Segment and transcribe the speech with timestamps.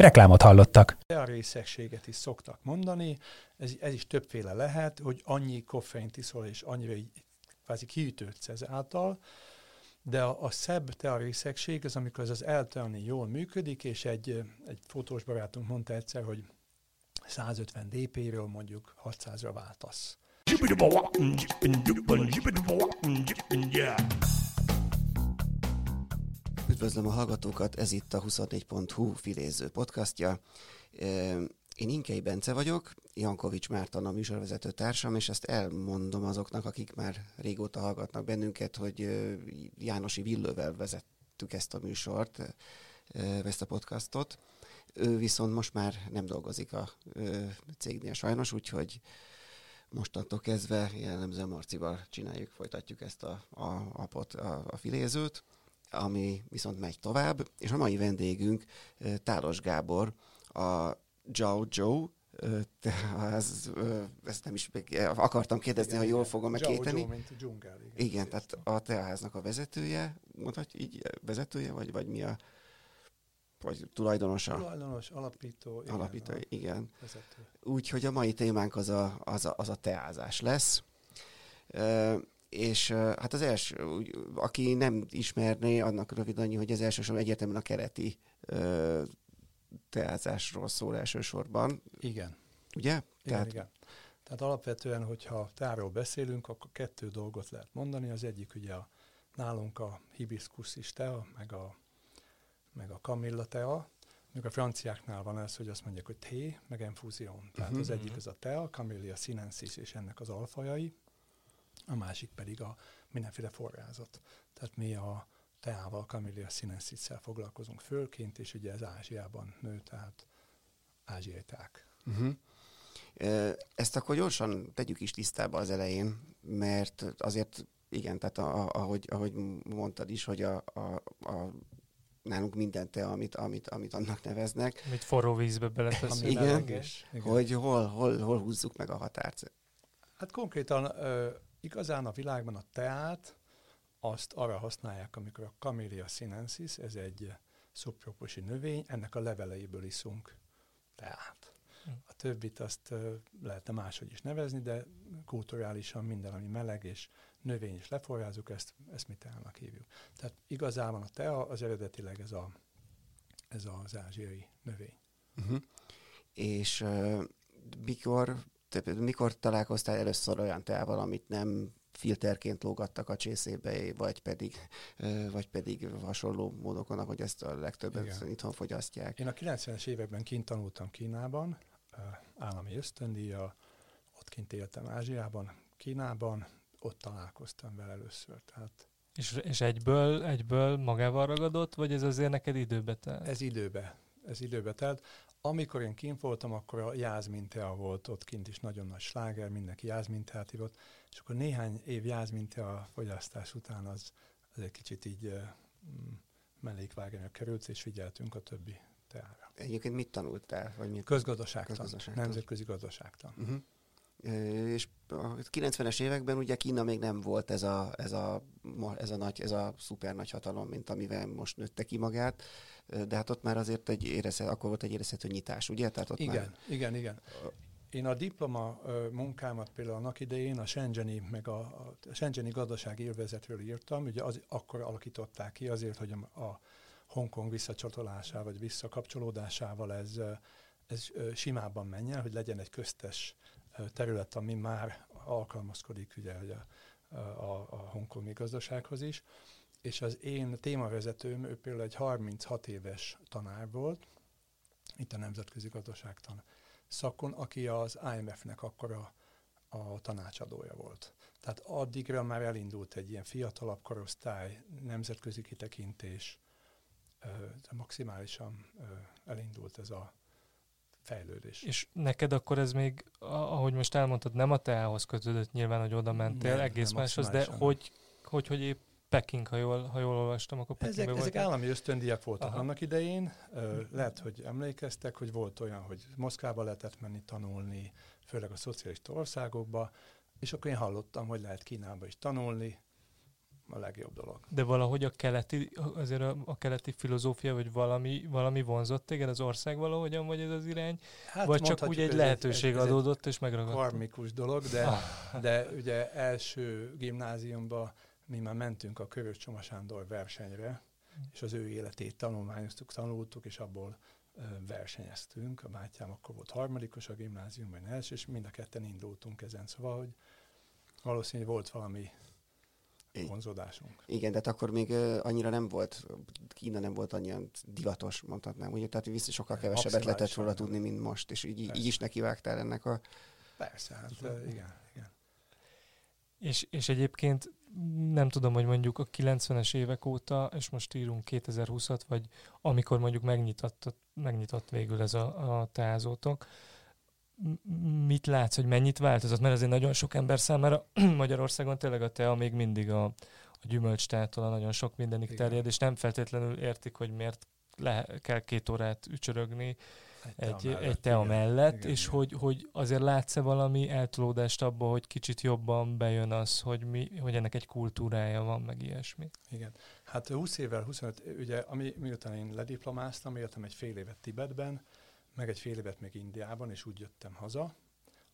[0.00, 0.96] Reklámot hallottak.
[1.06, 3.18] A részegséget is szoktak mondani,
[3.56, 7.24] ez, ez is többféle lehet, hogy annyi koffeint iszol, és annyira így
[7.64, 9.18] kvázi kiütődsz ezáltal,
[10.02, 14.78] de a, a szebb tearészegség az, amikor ez az eltelni jól működik, és egy, egy
[14.86, 16.44] fotós barátunk mondta egyszer, hogy
[17.26, 20.18] 150 dp-ről mondjuk 600-ra váltasz.
[26.70, 30.40] Üdvözlöm a hallgatókat, ez itt a 24.hu filéző podcastja.
[31.76, 37.24] Én Inkei Bence vagyok, Jankovics Márton a műsorvezető társam, és ezt elmondom azoknak, akik már
[37.36, 39.08] régóta hallgatnak bennünket, hogy
[39.78, 42.54] Jánosi Villővel vezettük ezt a műsort,
[43.44, 44.38] ezt a podcastot.
[44.94, 46.90] Ő viszont most már nem dolgozik a
[47.78, 49.00] cégnél sajnos, úgyhogy
[49.88, 55.44] mostantól kezdve jellemzően Marcival csináljuk, folytatjuk ezt a, a, a, pot, a, a filézőt
[55.90, 58.64] ami viszont megy tovább, és a mai vendégünk
[59.22, 60.12] Tálos Gábor,
[60.48, 60.90] a
[61.24, 62.06] Joe Joe,
[63.32, 63.70] ez,
[64.24, 64.70] ezt nem is
[65.16, 66.54] akartam kérdezni, igen, ha jól fogom
[67.36, 67.78] dzsungel.
[67.80, 72.36] Igen, igen tehát a teaháznak a vezetője, mondhatjuk így vezetője, vagy, vagy mi a
[73.62, 74.54] vagy tulajdonosa?
[74.54, 75.82] Tulajdonos, alapító.
[75.82, 76.90] Igen, alapító, igen.
[77.62, 80.82] Úgyhogy a mai témánk az a, az a, az a teázás lesz
[82.50, 84.02] és hát az első,
[84.34, 88.18] aki nem ismerné, annak rövid annyi, hogy az elsősorban egyértelműen a kereti
[89.88, 91.82] teázásról szól elsősorban.
[91.98, 92.36] Igen.
[92.76, 92.90] Ugye?
[92.92, 93.46] Igen, Tehát...
[93.46, 93.70] igen.
[94.22, 98.10] Tehát alapvetően, hogyha táról beszélünk, akkor kettő dolgot lehet mondani.
[98.10, 98.88] Az egyik ugye a,
[99.34, 101.76] nálunk a hibiscus tea, meg a,
[102.72, 103.90] meg a kamilla tea,
[104.32, 107.50] még a franciáknál van ez, hogy azt mondják, hogy té, meg infúzión.
[107.54, 107.86] Tehát uh-huh.
[107.86, 110.94] az egyik az a tea, Camellia sinensis és ennek az alfajai,
[111.86, 112.76] a másik pedig a
[113.10, 114.20] mindenféle forrázat.
[114.52, 115.26] Tehát mi a
[115.60, 120.26] teával, Camellia sinensis foglalkozunk fölként, és ugye ez Ázsiában nő, tehát
[121.04, 121.86] ázsiai teák.
[122.06, 122.34] Uh-huh.
[123.74, 129.32] Ezt akkor gyorsan tegyük is tisztába az elején, mert azért igen, tehát a, ahogy, ahogy
[129.64, 130.80] mondtad is, hogy a, a,
[131.20, 131.50] a
[132.22, 134.82] nálunk minden te, amit, amit, amit annak neveznek.
[134.86, 136.22] Amit forró vízbe beletesz.
[136.22, 136.82] igen, igen,
[137.22, 139.52] hogy hol, hol, hol húzzuk meg a határt.
[140.16, 140.92] Hát konkrétan
[141.60, 143.36] Igazán a világban a teát
[144.00, 147.32] azt arra használják, amikor a Camellia sinensis, ez egy
[147.72, 150.36] szubtropusi növény, ennek a leveleiből iszunk
[150.94, 151.54] teát.
[152.06, 152.94] A többit azt
[153.42, 154.86] lehetne máshogy is nevezni, de
[155.24, 157.08] kulturálisan minden, ami meleg és
[157.40, 159.86] növény is leforrázunk, ezt, ezt mi teának hívjuk.
[160.16, 162.50] Tehát igazában a tea az eredetileg ez, a,
[163.48, 164.98] ez az ázsiai növény.
[165.36, 165.62] Uh-huh.
[166.32, 167.24] És uh,
[167.84, 174.54] mikor te, mikor találkoztál először olyan teával, amit nem filterként lógattak a csészébe, vagy pedig,
[175.30, 178.28] vagy pedig hasonló módokon, ahogy ezt a legtöbben Igen.
[178.28, 179.18] itthon fogyasztják.
[179.18, 181.58] Én a 90-es években kint tanultam Kínában,
[182.38, 183.54] állami ösztöndíja,
[184.18, 186.46] ott kint éltem Ázsiában, Kínában,
[186.78, 188.40] ott találkoztam vele először.
[188.54, 193.28] Tehát és, és egyből, egyből magával ragadott, vagy ez azért neked időbe telt?
[193.28, 195.04] Ez időbe, ez időbe telt.
[195.42, 199.86] Amikor én kint voltam, akkor a jászmintea volt ott kint is nagyon nagy sláger, mindenki
[199.86, 200.76] jászminteát ívott,
[201.10, 204.12] és akkor néhány év jászmintea fogyasztás után az,
[204.54, 205.42] az egy kicsit így uh,
[206.60, 209.50] mellékvágányra került, és figyeltünk a többi teára.
[209.54, 210.74] Egyébként mit tanultál?
[210.76, 211.04] Vagy mit?
[211.04, 212.24] Közgazdaságtan, Közgazdaságtan.
[212.24, 213.34] nemzetközi gazdaságtan.
[213.36, 213.62] Uh-huh.
[214.66, 218.42] És a 90-es években ugye Kína még nem volt ez a, ez a,
[218.96, 222.42] ez a, nagy, ez a szuper nagy hatalom, mint amivel most nőtte ki magát
[223.08, 225.88] de hát ott már azért egy érezhet, akkor volt egy érezhető nyitás, ugye?
[225.88, 226.58] Tehát ott igen, már...
[226.68, 227.20] igen, igen.
[227.90, 228.80] Én a diploma
[229.10, 234.40] munkámat például annak idején a Shenzheni, meg a, a Shenzheni gazdasági élvezetről írtam, ugye az,
[234.48, 236.60] akkor alakították ki azért, hogy a, a
[237.06, 240.20] Hongkong visszacsatolásával, vagy visszakapcsolódásával ez,
[240.86, 243.36] ez simábban menjen, hogy legyen egy köztes
[243.92, 246.34] terület, ami már alkalmazkodik ugye,
[247.08, 249.24] a, a, a hongkongi gazdasághoz is
[249.80, 254.06] és az én témavezetőm, ő például egy 36 éves tanár volt,
[254.96, 256.42] itt a Nemzetközi Gazdaságtan
[256.88, 259.12] szakon, aki az IMF-nek akkor a,
[259.68, 261.14] a tanácsadója volt.
[261.40, 266.38] Tehát addigra már elindult egy ilyen fiatalabb korosztály, nemzetközi kitekintés,
[267.70, 268.66] maximálisan
[269.24, 270.12] elindult ez a,
[271.00, 271.62] fejlődés.
[271.62, 276.12] És neked akkor ez még, ahogy most elmondtad, nem a teához kötődött nyilván, hogy oda
[276.12, 277.90] mentél, Nem, egész nem, máshoz, de hogy,
[278.24, 281.50] hogy, hogy épp Peking, ha jól, ha jól olvastam, akkor Ezek, Pekingben ezek voltál?
[281.50, 282.58] állami ösztöndíjak voltak Aha.
[282.58, 283.32] Annak idején.
[283.52, 287.92] Ö, lehet, hogy emlékeztek, hogy volt olyan, hogy Moszkvába lehetett menni tanulni,
[288.24, 289.90] főleg a szocialista országokba,
[290.38, 292.78] és akkor én hallottam, hogy lehet Kínába is tanulni,
[293.72, 294.40] a legjobb dolog.
[294.48, 299.40] De valahogy a keleti, azért a, a keleti filozófia, vagy valami, valami vonzott téged az
[299.40, 300.98] ország valahogyan, vagy ez az irány?
[301.26, 303.74] Hát vagy csak úgy egy lehetőség ez, ez adódott, és megragadt?
[303.74, 305.40] karmikus dolog, de, Ah.
[305.40, 307.94] de ugye első gimnáziumba
[308.24, 310.82] mi már mentünk a Körös Csoma Sándor versenyre,
[311.32, 313.96] és az ő életét tanulmányoztuk, tanultuk, és abból
[314.66, 315.64] versenyeztünk.
[315.64, 319.66] A bátyám akkor volt harmadikos a gimnáziumban, első, és mind a ketten indultunk ezen.
[319.66, 320.14] Szóval, hogy
[321.02, 322.10] valószínűleg volt valami.
[323.12, 324.02] Vonzódásunk.
[324.06, 324.92] Igen, de hát akkor még
[325.22, 326.06] annyira nem volt,
[326.48, 328.72] Kína nem volt annyira divatos, mondhatnám.
[328.72, 331.86] Ugye, tehát vissza sokkal kevesebbet lehetett róla tudni, mint most, és így, így Persze.
[331.86, 333.00] is nekivágtál ennek a...
[333.56, 335.10] Persze, hát ö, igen, igen.
[336.38, 337.52] És, és egyébként
[338.12, 342.26] nem tudom, hogy mondjuk a 90-es évek óta, és most írunk 2020-at, vagy
[342.60, 346.46] amikor mondjuk megnyitott, megnyitott végül ez a, a teázótok,
[348.06, 349.40] mit látsz, hogy mennyit változott?
[349.40, 353.04] Mert azért nagyon sok ember számára Magyarországon tényleg a tea még mindig a,
[353.52, 355.46] a gyümölcstától a nagyon sok mindenig Igen.
[355.46, 357.46] terjed, és nem feltétlenül értik, hogy miért
[357.76, 359.76] le, kell két órát ücsörögni
[360.36, 361.26] egy, tea egy tea igen.
[361.26, 362.14] mellett, Igen, és igen.
[362.14, 367.34] hogy, hogy azért látsz-e valami eltolódást abba, hogy kicsit jobban bejön az, hogy, mi, hogy
[367.34, 369.30] ennek egy kultúrája van, meg ilyesmi.
[369.50, 369.72] Igen.
[370.04, 374.80] Hát 20 évvel, 25, ugye, ami, miután én lediplomáztam, éltem egy fél évet Tibetben,
[375.34, 377.74] meg egy fél évet még Indiában, és úgy jöttem haza.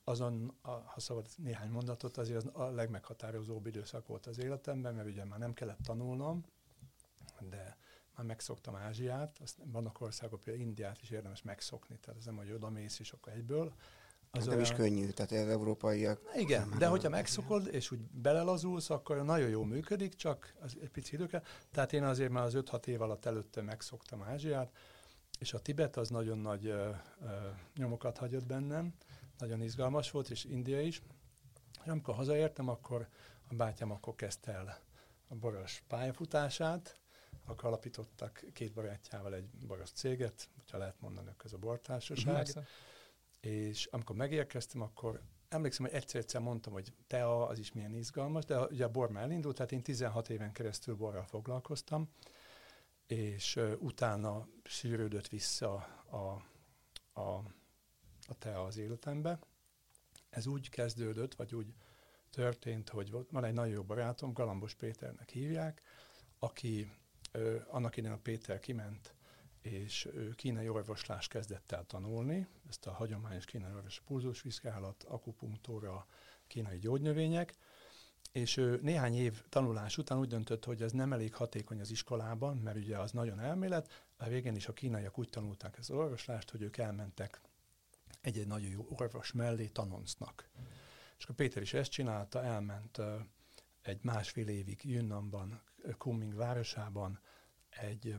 [0.05, 5.09] Azon, a, ha szabad néhány mondatot, azért az a legmeghatározóbb időszak volt az életemben, mert
[5.09, 6.45] ugye már nem kellett tanulnom,
[7.49, 7.77] de
[8.17, 12.53] már megszoktam Ázsiát, azt vannak országok, például Indiát is érdemes megszokni, tehát ez nem, hogy
[12.53, 13.73] oda mész és akkor egyből.
[14.31, 16.21] Az nem is könnyű, tehát az európaiak...
[16.37, 20.91] Igen, Nem, de hogyha megszokod, és úgy belelazulsz, akkor nagyon jól működik, csak az egy
[20.91, 21.43] pici idő kell.
[21.71, 24.73] Tehát én azért már az 5-6 év alatt előtte megszoktam Ázsiát,
[25.39, 26.91] és a Tibet az nagyon nagy ö,
[27.21, 28.95] ö, nyomokat hagyott bennem,
[29.39, 31.03] nagyon izgalmas volt, és India is.
[31.85, 33.09] És amikor hazaértem, akkor
[33.49, 34.81] a bátyám akkor kezdte el
[35.29, 37.01] a boros pályafutását,
[37.45, 42.67] akkor alapítottak két barátjával egy boros céget, hogyha lehet mondani, ez a bortársaság Persze.
[43.41, 48.61] és amikor megérkeztem, akkor emlékszem, hogy egyszer-egyszer mondtam, hogy tea, az is milyen izgalmas, de
[48.61, 52.11] ugye a bor már elindult, tehát én 16 éven keresztül borral foglalkoztam,
[53.07, 55.75] és utána sűrődött vissza
[56.11, 56.43] a,
[57.21, 57.45] a,
[58.27, 59.39] a tea az életembe.
[60.31, 61.75] Ez úgy kezdődött, vagy úgy
[62.31, 65.83] történt, hogy van egy nagyon jó barátom, Galambos Péternek hívják,
[66.39, 66.93] aki
[67.33, 69.15] ö, annak idején a Péter kiment
[69.67, 76.07] és ő kínai orvoslást kezdett el tanulni, ezt a hagyományos kínai orvos pulzusvizsgálat, akupunktúra,
[76.47, 77.55] kínai gyógynövények,
[78.37, 82.57] és ő néhány év tanulás után úgy döntött, hogy ez nem elég hatékony az iskolában,
[82.57, 86.63] mert ugye az nagyon elmélet, a végén is a kínaiak úgy tanulták az orvoslást, hogy
[86.63, 87.41] ők elmentek
[88.21, 90.49] egy-egy nagyon jó orvos mellé tanoncnak.
[91.19, 93.01] És akkor Péter is ezt csinálta, elment
[93.83, 95.63] egy másfél évig Yunnanban,
[95.99, 97.21] Kunming városában,
[97.71, 98.17] egy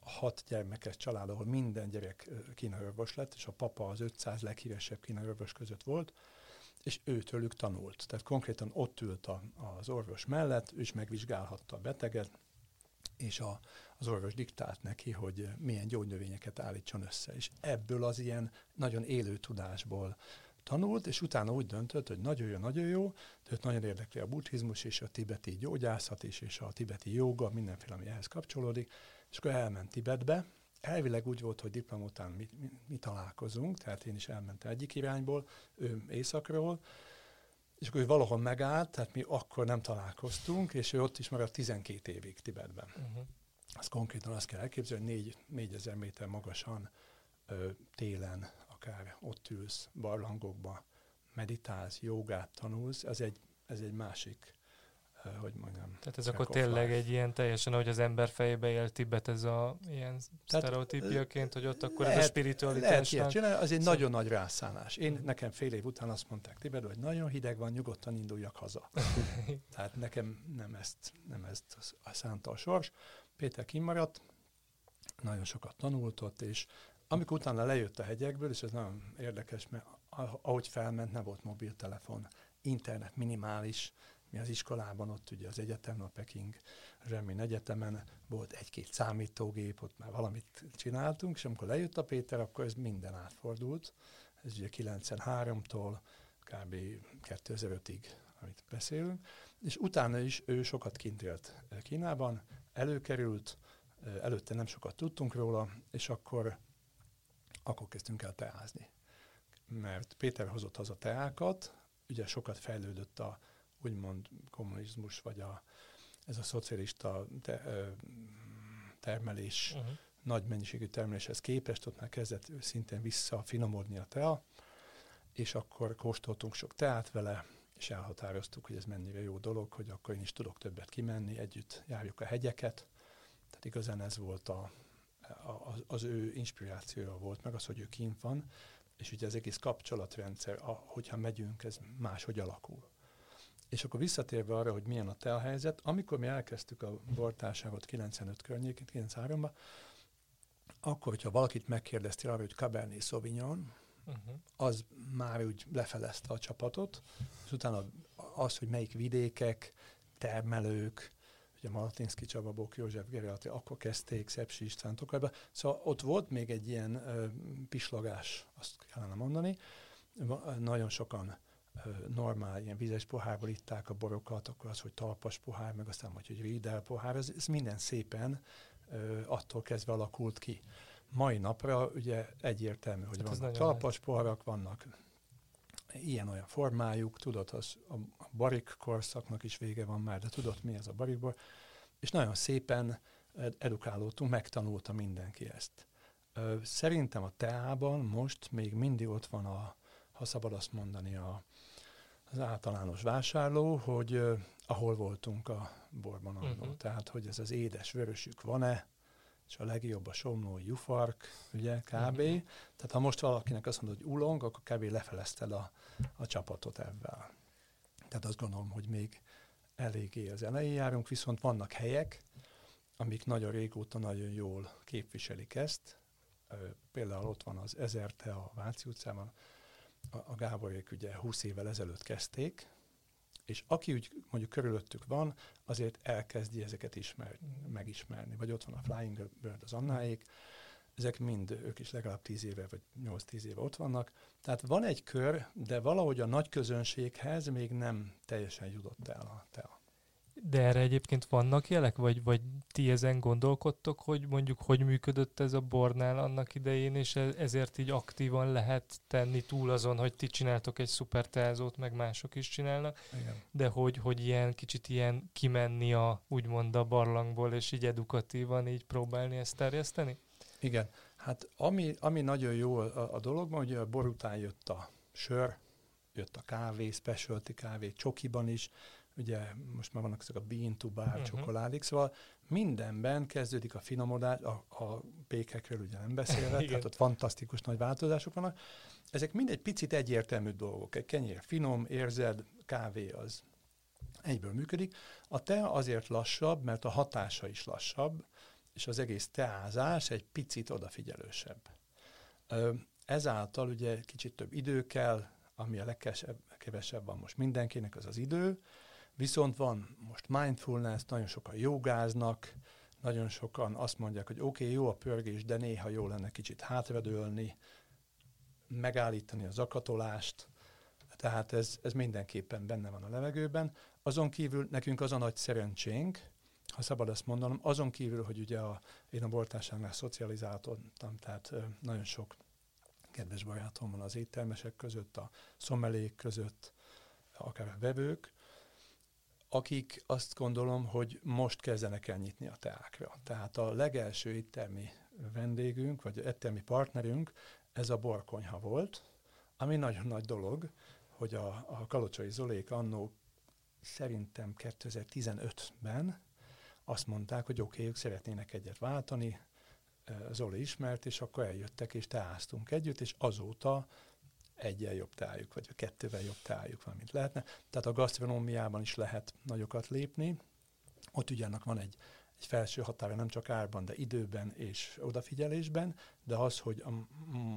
[0.00, 5.00] hat gyermekes család, ahol minden gyerek kínai orvos lett, és a papa az 500 leghíresebb
[5.00, 6.12] kínai orvos között volt,
[6.82, 8.04] és őtőlük tanult.
[8.06, 9.42] Tehát konkrétan ott ült a,
[9.78, 12.30] az orvos mellett, ő is megvizsgálhatta a beteget,
[13.16, 13.60] és a,
[13.98, 17.34] az orvos diktált neki, hogy milyen gyógynövényeket állítson össze.
[17.34, 20.16] És ebből az ilyen nagyon élő tudásból
[20.62, 23.12] tanult, és utána úgy döntött, hogy nagyon jó, nagyon jó,
[23.44, 27.50] de őt nagyon érdekli a buddhizmus és a tibeti gyógyászat is, és a tibeti joga,
[27.50, 28.92] mindenféle, ami ehhez kapcsolódik,
[29.30, 30.46] és akkor elment Tibetbe.
[30.80, 34.94] Elvileg úgy volt, hogy diplom után mi, mi, mi találkozunk, tehát én is elmentem egyik
[34.94, 36.80] irányból, ő északról,
[37.78, 41.52] és akkor ő valahol megállt, tehát mi akkor nem találkoztunk, és ő ott is maradt
[41.52, 42.88] 12 évig Tibetben.
[42.96, 43.26] Uh-huh.
[43.78, 46.90] Az konkrétan azt kell elképzelni, hogy 4, 4000 méter magasan
[47.46, 50.84] ö, télen akár ott ülsz barlangokba,
[51.34, 54.55] meditálsz, jogát tanulsz, ez egy, ez egy másik,
[55.34, 55.92] hogy mondjam.
[55.98, 59.76] Tehát ez akkor tényleg egy ilyen teljesen, ahogy az ember fejébe él Tibet, ez a
[59.90, 63.12] ilyen sztereotípiaként, hogy ott akkor ez a lehet- Lehet spiritualitásnak.
[63.12, 64.96] ilyet csinálni, az egy Szóval- nagyon nagy rászállás.
[64.96, 68.90] Én nekem fél év után azt mondták Tibetben, hogy nagyon hideg van, nyugodtan induljak haza.
[69.74, 72.92] Tehát nekem nem ezt, nem ezt a szánta a sors.
[73.36, 74.20] Péter kimaradt,
[75.22, 76.66] nagyon sokat tanult ott, és
[77.08, 79.86] amikor utána lejött a hegyekből, és ez nagyon érdekes, mert
[80.42, 82.26] ahogy felment, nem volt mobiltelefon,
[82.62, 83.92] internet minimális,
[84.30, 86.54] mi az iskolában, ott ugye az egyetem, a Peking
[87.08, 92.64] Zsemmin Egyetemen volt egy-két számítógép, ott már valamit csináltunk, és amikor lejött a Péter, akkor
[92.64, 93.94] ez minden átfordult.
[94.42, 95.98] Ez ugye 93-tól
[96.40, 96.74] kb.
[97.22, 98.04] 2005-ig,
[98.40, 99.26] amit beszélünk,
[99.60, 102.42] és utána is ő sokat kint élt Kínában,
[102.72, 103.58] előkerült,
[104.22, 106.58] előtte nem sokat tudtunk róla, és akkor,
[107.62, 108.90] akkor kezdtünk el teázni.
[109.68, 111.74] Mert Péter hozott haza teákat,
[112.08, 113.38] ugye sokat fejlődött a
[113.82, 115.62] úgymond kommunizmus, vagy a,
[116.26, 117.88] ez a szocialista te, ö,
[119.00, 119.90] termelés, uh-huh.
[120.22, 124.44] nagy mennyiségű termeléshez képest, ott már kezdett szintén visszafinomodni a tea,
[125.32, 130.14] és akkor kóstoltunk sok teát vele, és elhatároztuk, hogy ez mennyire jó dolog, hogy akkor
[130.14, 132.86] én is tudok többet kimenni, együtt járjuk a hegyeket.
[133.50, 134.70] Tehát igazán ez volt a,
[135.20, 138.44] a, az ő inspirációja volt, meg az, hogy ő kint van,
[138.96, 142.88] és ugye az egész kapcsolatrendszer, a, hogyha megyünk, ez máshogy alakul.
[143.68, 148.86] És akkor visszatérve arra, hogy milyen a telhelyzet, amikor mi elkezdtük a bortárságot 95 környékén,
[148.92, 149.50] 93-ban,
[150.80, 153.72] akkor, hogyha valakit megkérdeztél arra, hogy Cabernet Sauvignon,
[154.06, 154.34] uh-huh.
[154.56, 157.02] az már úgy lefelezte a csapatot,
[157.44, 157.84] és utána
[158.34, 159.72] az, hogy melyik vidékek,
[160.18, 161.12] termelők,
[161.58, 165.30] ugye Malatinszki Csaba, Bok József Gerelati, akkor kezdték Szepsi István Tokajba.
[165.52, 167.26] Szóval ott volt még egy ilyen ö,
[167.68, 169.56] pislagás, azt kellene mondani.
[170.58, 171.38] Nagyon sokan
[172.14, 176.26] normál, ilyen vizes pohárból itták a borokat, akkor az, hogy talpas pohár, meg aztán, hogy,
[176.26, 178.42] hogy Riedel pohár, ez, ez minden szépen
[178.90, 180.62] ö, attól kezdve alakult ki
[181.08, 184.86] mai napra ugye egyértelmű, hogy hát vannak talpas poharak, vannak
[185.92, 190.74] ilyen-olyan formájuk, tudod, az a, a barik korszaknak is vége van már, de tudod, mi
[190.74, 191.36] ez a barikbor,
[191.98, 192.98] és nagyon szépen
[193.58, 195.86] edukálódtunk, megtanulta mindenki ezt.
[196.62, 199.76] Szerintem a teában most még mindig ott van a,
[200.12, 201.44] ha szabad azt mondani, a,
[202.30, 204.22] az általános vásárló, hogy
[204.66, 206.48] ahol voltunk a borban annó.
[206.48, 206.76] Uh-huh.
[206.76, 208.86] Tehát, hogy ez az édes vörösük van-e,
[209.48, 212.18] és a legjobb a somló jufark, ugye, kb.
[212.18, 212.42] Uh-huh.
[212.76, 214.82] Tehát ha most valakinek azt mondod, hogy ulong, akkor kb.
[214.82, 215.70] lefelezted a,
[216.16, 217.18] a csapatot ebben.
[218.08, 219.20] Tehát azt gondolom, hogy még
[219.76, 222.24] eléggé az elején járunk, viszont vannak helyek,
[222.96, 225.98] amik nagyon régóta nagyon jól képviselik ezt.
[226.92, 229.32] Például ott van az Ezerte a Váci utcában,
[230.10, 232.68] a Gáborék ugye 20 évvel ezelőtt kezdték,
[233.44, 235.34] és aki úgy mondjuk körülöttük van,
[235.64, 238.36] azért elkezdi ezeket ismer, megismerni.
[238.36, 240.24] Vagy ott van a Flying Bird, az Annáék,
[240.94, 244.12] ezek mind, ők is legalább 10 éve, vagy 8-10 éve ott vannak.
[244.40, 249.46] Tehát van egy kör, de valahogy a nagy közönséghez még nem teljesen jutott el a
[249.50, 249.75] tea.
[250.48, 255.52] De erre egyébként vannak jelek, vagy, vagy ti ezen gondolkodtok, hogy mondjuk hogy működött ez
[255.52, 260.26] a bornál annak idején, és e- ezért így aktívan lehet tenni túl azon, hogy ti
[260.26, 263.34] csináltok egy szuper teázót, meg mások is csinálnak, Igen.
[263.50, 268.84] de hogy, hogy ilyen kicsit ilyen kimenni a úgymond a barlangból, és így edukatívan így
[268.84, 270.18] próbálni ezt terjeszteni?
[270.60, 274.90] Igen, hát ami, ami nagyon jó a, a dologban, hogy a bor után jött a
[275.12, 275.56] sör,
[276.14, 278.70] jött a kávé, specialty kávé, csokiban is,
[279.16, 279.38] ugye
[279.74, 281.22] most már vannak ezek a bean to bar uh-huh.
[281.22, 282.14] csokoládék, szóval
[282.48, 288.34] mindenben kezdődik a finomodás, a, a pékekről ugye nem beszélve, tehát ott fantasztikus nagy változások
[288.34, 288.58] vannak.
[289.10, 290.94] Ezek mind egy picit egyértelmű dolgok.
[290.94, 293.42] Egy kenyér finom, érzed, kávé az
[294.22, 294.94] egyből működik.
[295.28, 298.24] A tea azért lassabb, mert a hatása is lassabb,
[298.72, 301.60] és az egész teázás egy picit odafigyelősebb.
[303.04, 308.60] Ezáltal ugye kicsit több idő kell, ami a legkevesebb van most mindenkinek, az az idő,
[309.16, 312.54] Viszont van most mindfulness, nagyon sokan jogáznak,
[313.00, 316.60] nagyon sokan azt mondják, hogy oké, okay, jó a pörgés, de néha jó lenne kicsit
[316.60, 317.56] hátradőlni,
[318.68, 320.48] megállítani az akatolást,
[321.16, 323.72] tehát ez, ez mindenképpen benne van a levegőben.
[324.02, 326.30] Azon kívül nekünk az a nagy szerencsénk,
[326.74, 328.80] ha szabad ezt mondanom, azon kívül, hogy ugye a,
[329.10, 332.36] én a bortárságnál szocializálódtam, tehát nagyon sok
[333.10, 336.72] kedves barátom van az éttermesek között, a szomelék között,
[337.38, 338.32] akár a vevők,
[339.48, 343.12] akik azt gondolom, hogy most kezdenek el nyitni a teákra.
[343.22, 344.88] Tehát a legelső éttermi
[345.32, 347.32] vendégünk, vagy éttermi partnerünk,
[347.72, 349.02] ez a borkonyha volt,
[349.56, 350.70] ami nagyon nagy dolog,
[351.08, 353.12] hogy a, a Kalocsai Zolék annó
[353.80, 356.20] szerintem 2015-ben
[356.84, 359.40] azt mondták, hogy oké, okay, ők szeretnének egyet váltani,
[360.30, 363.86] Zoli ismert, és akkor eljöttek, és teáztunk együtt, és azóta
[364.56, 367.44] egyen jobb tájuk, vagy a kettővel jobb tájuk van, mint lehetne.
[367.70, 370.36] Tehát a gasztronómiában is lehet nagyokat lépni.
[371.12, 371.96] Ott ugye annak van egy,
[372.38, 375.94] egy felső határa nem csak árban, de időben és odafigyelésben,
[376.24, 376.90] de az, hogy a,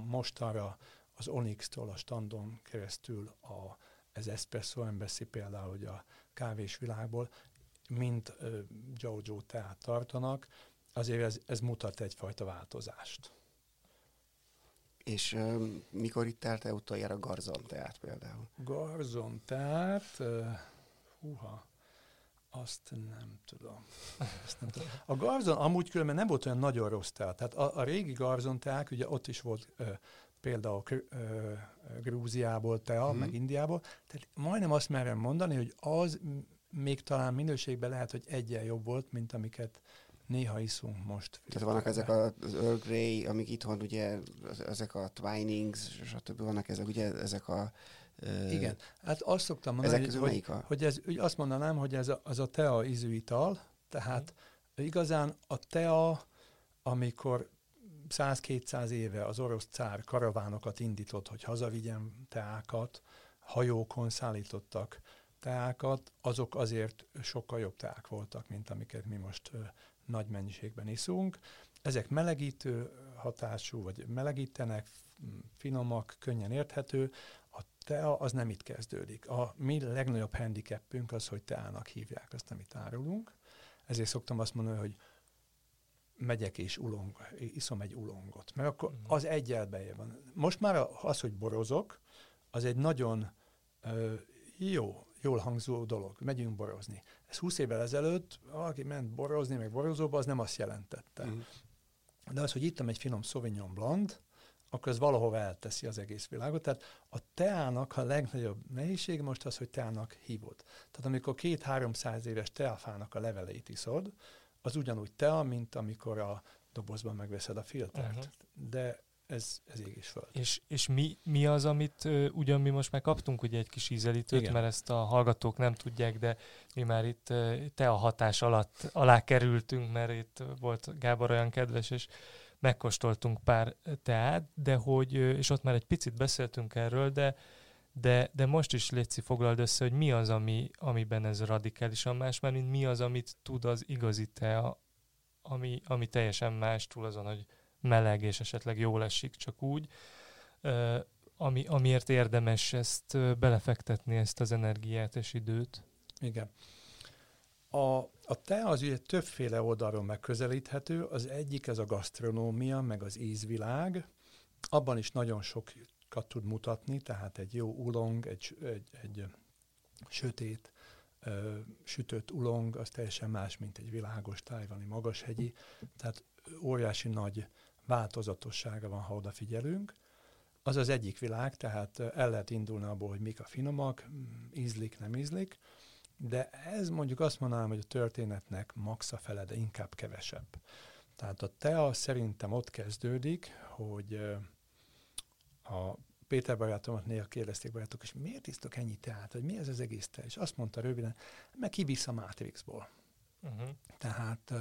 [0.06, 0.78] mostanra
[1.14, 3.78] az Onyx-tól a standon keresztül a
[4.12, 7.30] ez Espresso Embassy például, hogy a kávés világból,
[7.90, 8.60] mind uh,
[8.96, 10.48] Jojo teát tartanak,
[10.94, 13.32] azért ez, ez mutat egyfajta változást.
[15.10, 18.48] És uh, mikor itt te utoljára garzon teát például?
[18.56, 20.46] Garzon teát, uh,
[21.20, 21.66] húha,
[22.50, 23.86] azt nem tudom.
[24.46, 24.88] Azt nem tudom.
[25.06, 27.36] A garzon amúgy különben nem volt olyan nagyon rossz teát.
[27.36, 29.88] Tehát a, a régi garzon teák, ugye ott is volt uh,
[30.40, 31.02] például uh,
[32.02, 33.20] Grúziából tea, hmm.
[33.20, 33.80] meg Indiából.
[33.80, 36.20] Tehát majdnem azt merem mondani, hogy az
[36.70, 39.82] még talán minőségben lehet, hogy egyen jobb volt, mint amiket
[40.30, 41.42] néha iszunk most.
[41.50, 44.18] Tehát vannak ezek az Earl Grey, amik itthon ugye,
[44.68, 46.42] ezek a Twinings, stb.
[46.42, 47.72] vannak ezek, ugye ezek a
[48.22, 50.64] Uh, Igen, hát azt szoktam mondani, ezek hogy, a...
[50.66, 53.60] hogy ez, hogy azt mondanám, hogy ez a, az a tea ízűital,
[53.90, 54.34] tehát
[54.82, 54.86] mm.
[54.86, 56.22] igazán a tea,
[56.84, 57.50] amikor
[58.10, 63.02] 100-200 éve az orosz cár karavánokat indított, hogy hazavigyen teákat,
[63.40, 65.02] hajókon szállítottak
[65.40, 69.52] teákat, azok azért sokkal jobb teák voltak, mint amiket mi most
[70.10, 71.40] nagy mennyiségben iszunk.
[71.82, 74.90] Ezek melegítő hatású, vagy melegítenek,
[75.58, 77.12] finomak, könnyen érthető.
[77.52, 79.30] A tea az nem itt kezdődik.
[79.30, 83.34] A mi legnagyobb handicapünk az, hogy teának hívják, azt nem itt árulunk.
[83.86, 84.96] Ezért szoktam azt mondani, hogy
[86.20, 89.14] megyek és ulong, iszom egy ulongot, mert akkor mhm.
[89.14, 90.18] az egyel van.
[90.34, 92.02] Most már az, hogy borozok,
[92.50, 93.32] az egy nagyon
[93.82, 94.14] ö,
[94.58, 96.16] jó, jól hangzó dolog.
[96.20, 97.04] Megyünk borozni.
[97.28, 101.26] Ez 20 évvel ezelőtt, aki ment borozni, meg borozóba, az nem azt jelentette.
[101.26, 101.40] Mm.
[102.32, 104.20] De az, hogy ittam egy finom Sauvignon Blanc,
[104.70, 106.62] akkor ez valahova elteszi az egész világot.
[106.62, 110.56] Tehát a teának a legnagyobb nehézség most az, hogy teának hívod.
[110.66, 114.14] Tehát amikor két-háromszáz éves teafának a leveleit iszod,
[114.62, 118.18] az ugyanúgy tea, mint amikor a dobozban megveszed a filtert.
[118.18, 118.70] Uh-huh.
[118.70, 120.28] De ez, ez ég is föld.
[120.32, 123.90] És, és mi, mi az, amit uh, ugyan mi most már kaptunk ugye egy kis
[123.90, 124.54] ízelítőt, Igen.
[124.54, 126.38] mert ezt a hallgatók nem tudják, de
[126.76, 131.50] mi már itt uh, te a hatás alatt alá kerültünk, mert itt volt Gábor olyan
[131.50, 132.08] kedves, és
[132.60, 137.36] megkóstoltunk pár teát, de hogy, és ott már egy picit beszéltünk erről, de
[137.92, 142.40] de, de most is Léci foglald össze, hogy mi az, ami, amiben ez radikálisan más,
[142.40, 144.82] mert mint mi az, amit tud az igazi tea,
[145.42, 147.46] ami, ami teljesen más túl azon, hogy
[147.82, 149.88] meleg és esetleg jól esik csak úgy,
[151.38, 155.84] ami, amiért érdemes ezt belefektetni, ezt az energiát és időt.
[156.20, 156.52] Igen.
[157.70, 161.04] A, a te az ugye többféle oldalról megközelíthető.
[161.04, 164.08] Az egyik ez a gasztronómia, meg az ízvilág.
[164.62, 169.26] Abban is nagyon sokat tud mutatni, tehát egy jó ulong, egy, egy, egy
[170.10, 170.74] sötét,
[171.20, 175.54] ö, sütött ulong, az teljesen más, mint egy világos tájvani magashegyi.
[175.98, 176.24] Tehát
[176.62, 177.48] óriási nagy
[177.90, 179.96] változatossága van, ha odafigyelünk.
[180.64, 184.10] Az az egyik világ, tehát el lehet indulni abból, hogy mik a finomak,
[184.54, 185.60] ízlik, nem ízlik,
[186.18, 190.62] de ez mondjuk azt mondanám, hogy a történetnek maxa fele, de inkább kevesebb.
[191.16, 194.14] Tehát a tea szerintem ott kezdődik, hogy
[195.64, 195.94] a
[196.28, 200.08] Péter barátomat néha kérdezték barátok, és miért isztok ennyi teát, vagy mi ez az egész
[200.08, 200.24] te?
[200.24, 201.16] És azt mondta röviden,
[201.58, 202.90] meg kivisz a Matrixból.
[203.42, 203.70] Uh-huh.
[203.98, 204.54] Tehát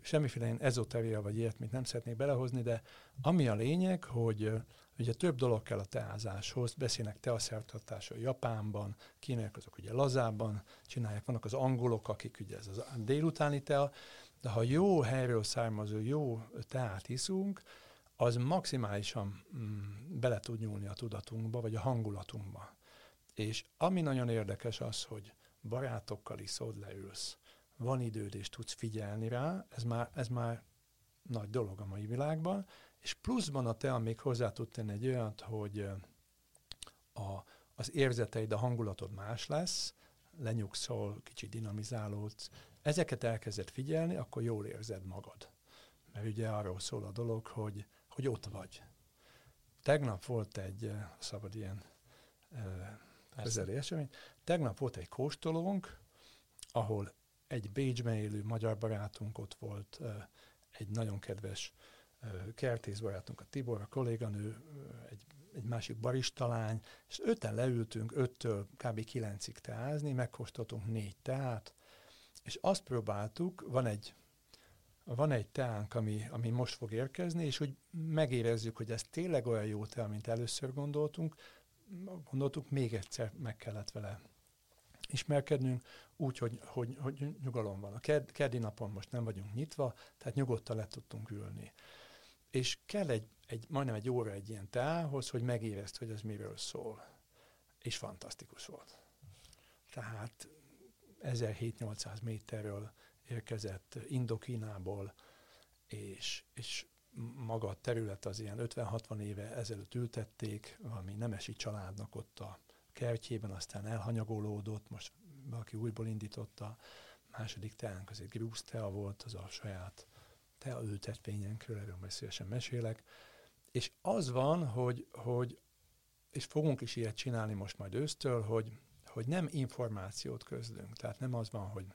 [0.00, 2.82] semmiféle ilyen ezoteria vagy ilyet, nem szeretnék belehozni, de
[3.22, 4.52] ami a lényeg, hogy
[4.98, 11.44] ugye több dolog kell a teázáshoz, beszélnek teaszertartásról Japánban, kínaiak azok ugye lazábban csinálják, vannak
[11.44, 13.90] az angolok, akik ugye ez a délutáni tea,
[14.40, 17.62] de ha jó helyről származó, jó teát iszunk,
[18.16, 22.76] az maximálisan mm, bele tud nyúlni a tudatunkba, vagy a hangulatunkba.
[23.34, 27.38] És ami nagyon érdekes az, hogy barátokkal iszod, leülsz,
[27.76, 30.62] van időd és tudsz figyelni rá, ez már, ez már
[31.22, 32.66] nagy dolog a mai világban,
[32.98, 35.78] és pluszban a te, még hozzá tud tenni egy olyat, hogy
[37.12, 39.94] a, az érzeteid, a hangulatod más lesz,
[40.38, 42.50] lenyugszol, kicsit dinamizálódsz,
[42.82, 45.50] ezeket elkezded figyelni, akkor jól érzed magad.
[46.12, 48.82] Mert ugye arról szól a dolog, hogy, hogy ott vagy.
[49.82, 51.82] Tegnap volt egy, szabad ilyen
[53.42, 54.08] közeli esemény,
[54.44, 55.98] tegnap volt egy kóstolónk,
[56.68, 57.12] ahol
[57.46, 60.00] egy Bécsben élő magyar barátunk ott volt,
[60.70, 61.74] egy nagyon kedves
[62.54, 64.56] kertész barátunk, a Tibor, a kolléganő,
[65.10, 69.04] egy, egy másik baristalány, és öten leültünk öttől kb.
[69.04, 71.74] kilencig teázni, megkóstoltunk négy teát,
[72.42, 74.14] és azt próbáltuk, van egy
[75.04, 79.66] van egy teánk, ami, ami most fog érkezni, és úgy megérezzük, hogy ez tényleg olyan
[79.66, 81.34] jó tea, mint először gondoltunk,
[82.30, 84.20] gondoltuk, még egyszer meg kellett vele
[85.14, 85.82] ismerkednünk,
[86.16, 87.94] úgy, hogy, hogy, hogy nyugalom van.
[87.94, 91.72] A ked, keddi napon most nem vagyunk nyitva, tehát nyugodtan le tudtunk ülni.
[92.50, 96.56] És kell egy, egy, majdnem egy óra egy ilyen teához, hogy megérezd, hogy ez miről
[96.56, 97.12] szól.
[97.78, 98.98] és fantasztikus volt.
[99.92, 100.48] Tehát
[101.20, 102.92] 1700 méterről
[103.28, 105.14] érkezett Indokínából,
[105.86, 106.86] és, és
[107.34, 112.63] maga a terület az ilyen 50-60 éve ezelőtt ültették, valami nemesi családnak ott a
[112.94, 115.12] kertjében, aztán elhanyagolódott, most
[115.50, 116.76] valaki újból indította,
[117.30, 120.06] második teánk az egy grúz tea volt, az a saját
[120.58, 123.02] tea ültetvényenkről, erről majd szívesen mesélek.
[123.70, 125.58] És az van, hogy, hogy
[126.30, 130.96] és fogunk is ilyet csinálni most majd ősztől, hogy, hogy nem információt közlünk.
[130.96, 131.86] Tehát nem az van, hogy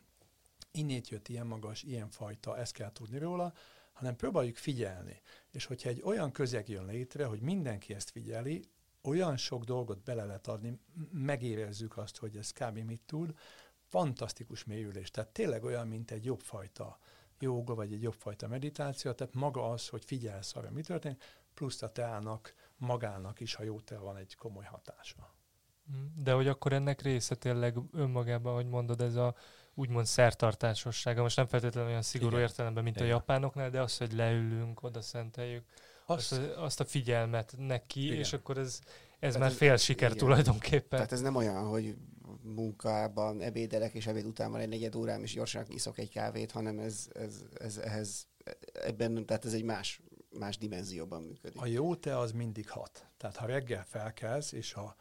[0.71, 3.53] innét jött ilyen magas, ilyen fajta, ezt kell tudni róla,
[3.93, 5.21] hanem próbáljuk figyelni.
[5.51, 8.69] És hogyha egy olyan közeg jön létre, hogy mindenki ezt figyeli,
[9.03, 10.79] olyan sok dolgot bele lehet adni,
[11.11, 12.77] megérezzük azt, hogy ez kb.
[12.77, 13.33] mit tud,
[13.87, 15.11] fantasztikus mélyülés.
[15.11, 16.99] Tehát tényleg olyan, mint egy jobb fajta
[17.39, 21.81] joga, vagy egy jobb fajta meditáció, tehát maga az, hogy figyelsz arra, mi történik, plusz
[21.81, 25.33] a teának, magának is, ha jó tea van, egy komoly hatása.
[25.91, 29.35] Mm, de hogy akkor ennek része tényleg önmagában, hogy mondod, ez a
[29.73, 32.41] úgymond szertartásossága, most nem feltétlenül olyan szigorú Igen.
[32.41, 33.07] értelemben, mint Igen.
[33.07, 35.65] a japánoknál, de az, hogy leülünk, oda szenteljük,
[36.09, 38.17] azt, azt, azt a figyelmet neki, Igen.
[38.17, 38.79] és akkor ez,
[39.19, 40.17] ez már fél siker igen.
[40.17, 40.89] tulajdonképpen.
[40.89, 41.95] Tehát ez nem olyan, hogy
[42.41, 46.79] munkában ebédelek, és ebéd után van egy negyed órám, és gyorsan iszok egy kávét, hanem
[46.79, 48.27] ez, ez, ez ehhez,
[48.73, 50.01] ebben, tehát ez egy más,
[50.39, 51.61] más dimenzióban működik.
[51.61, 53.07] A jó te az mindig hat.
[53.17, 54.95] Tehát ha reggel felkelsz, és a,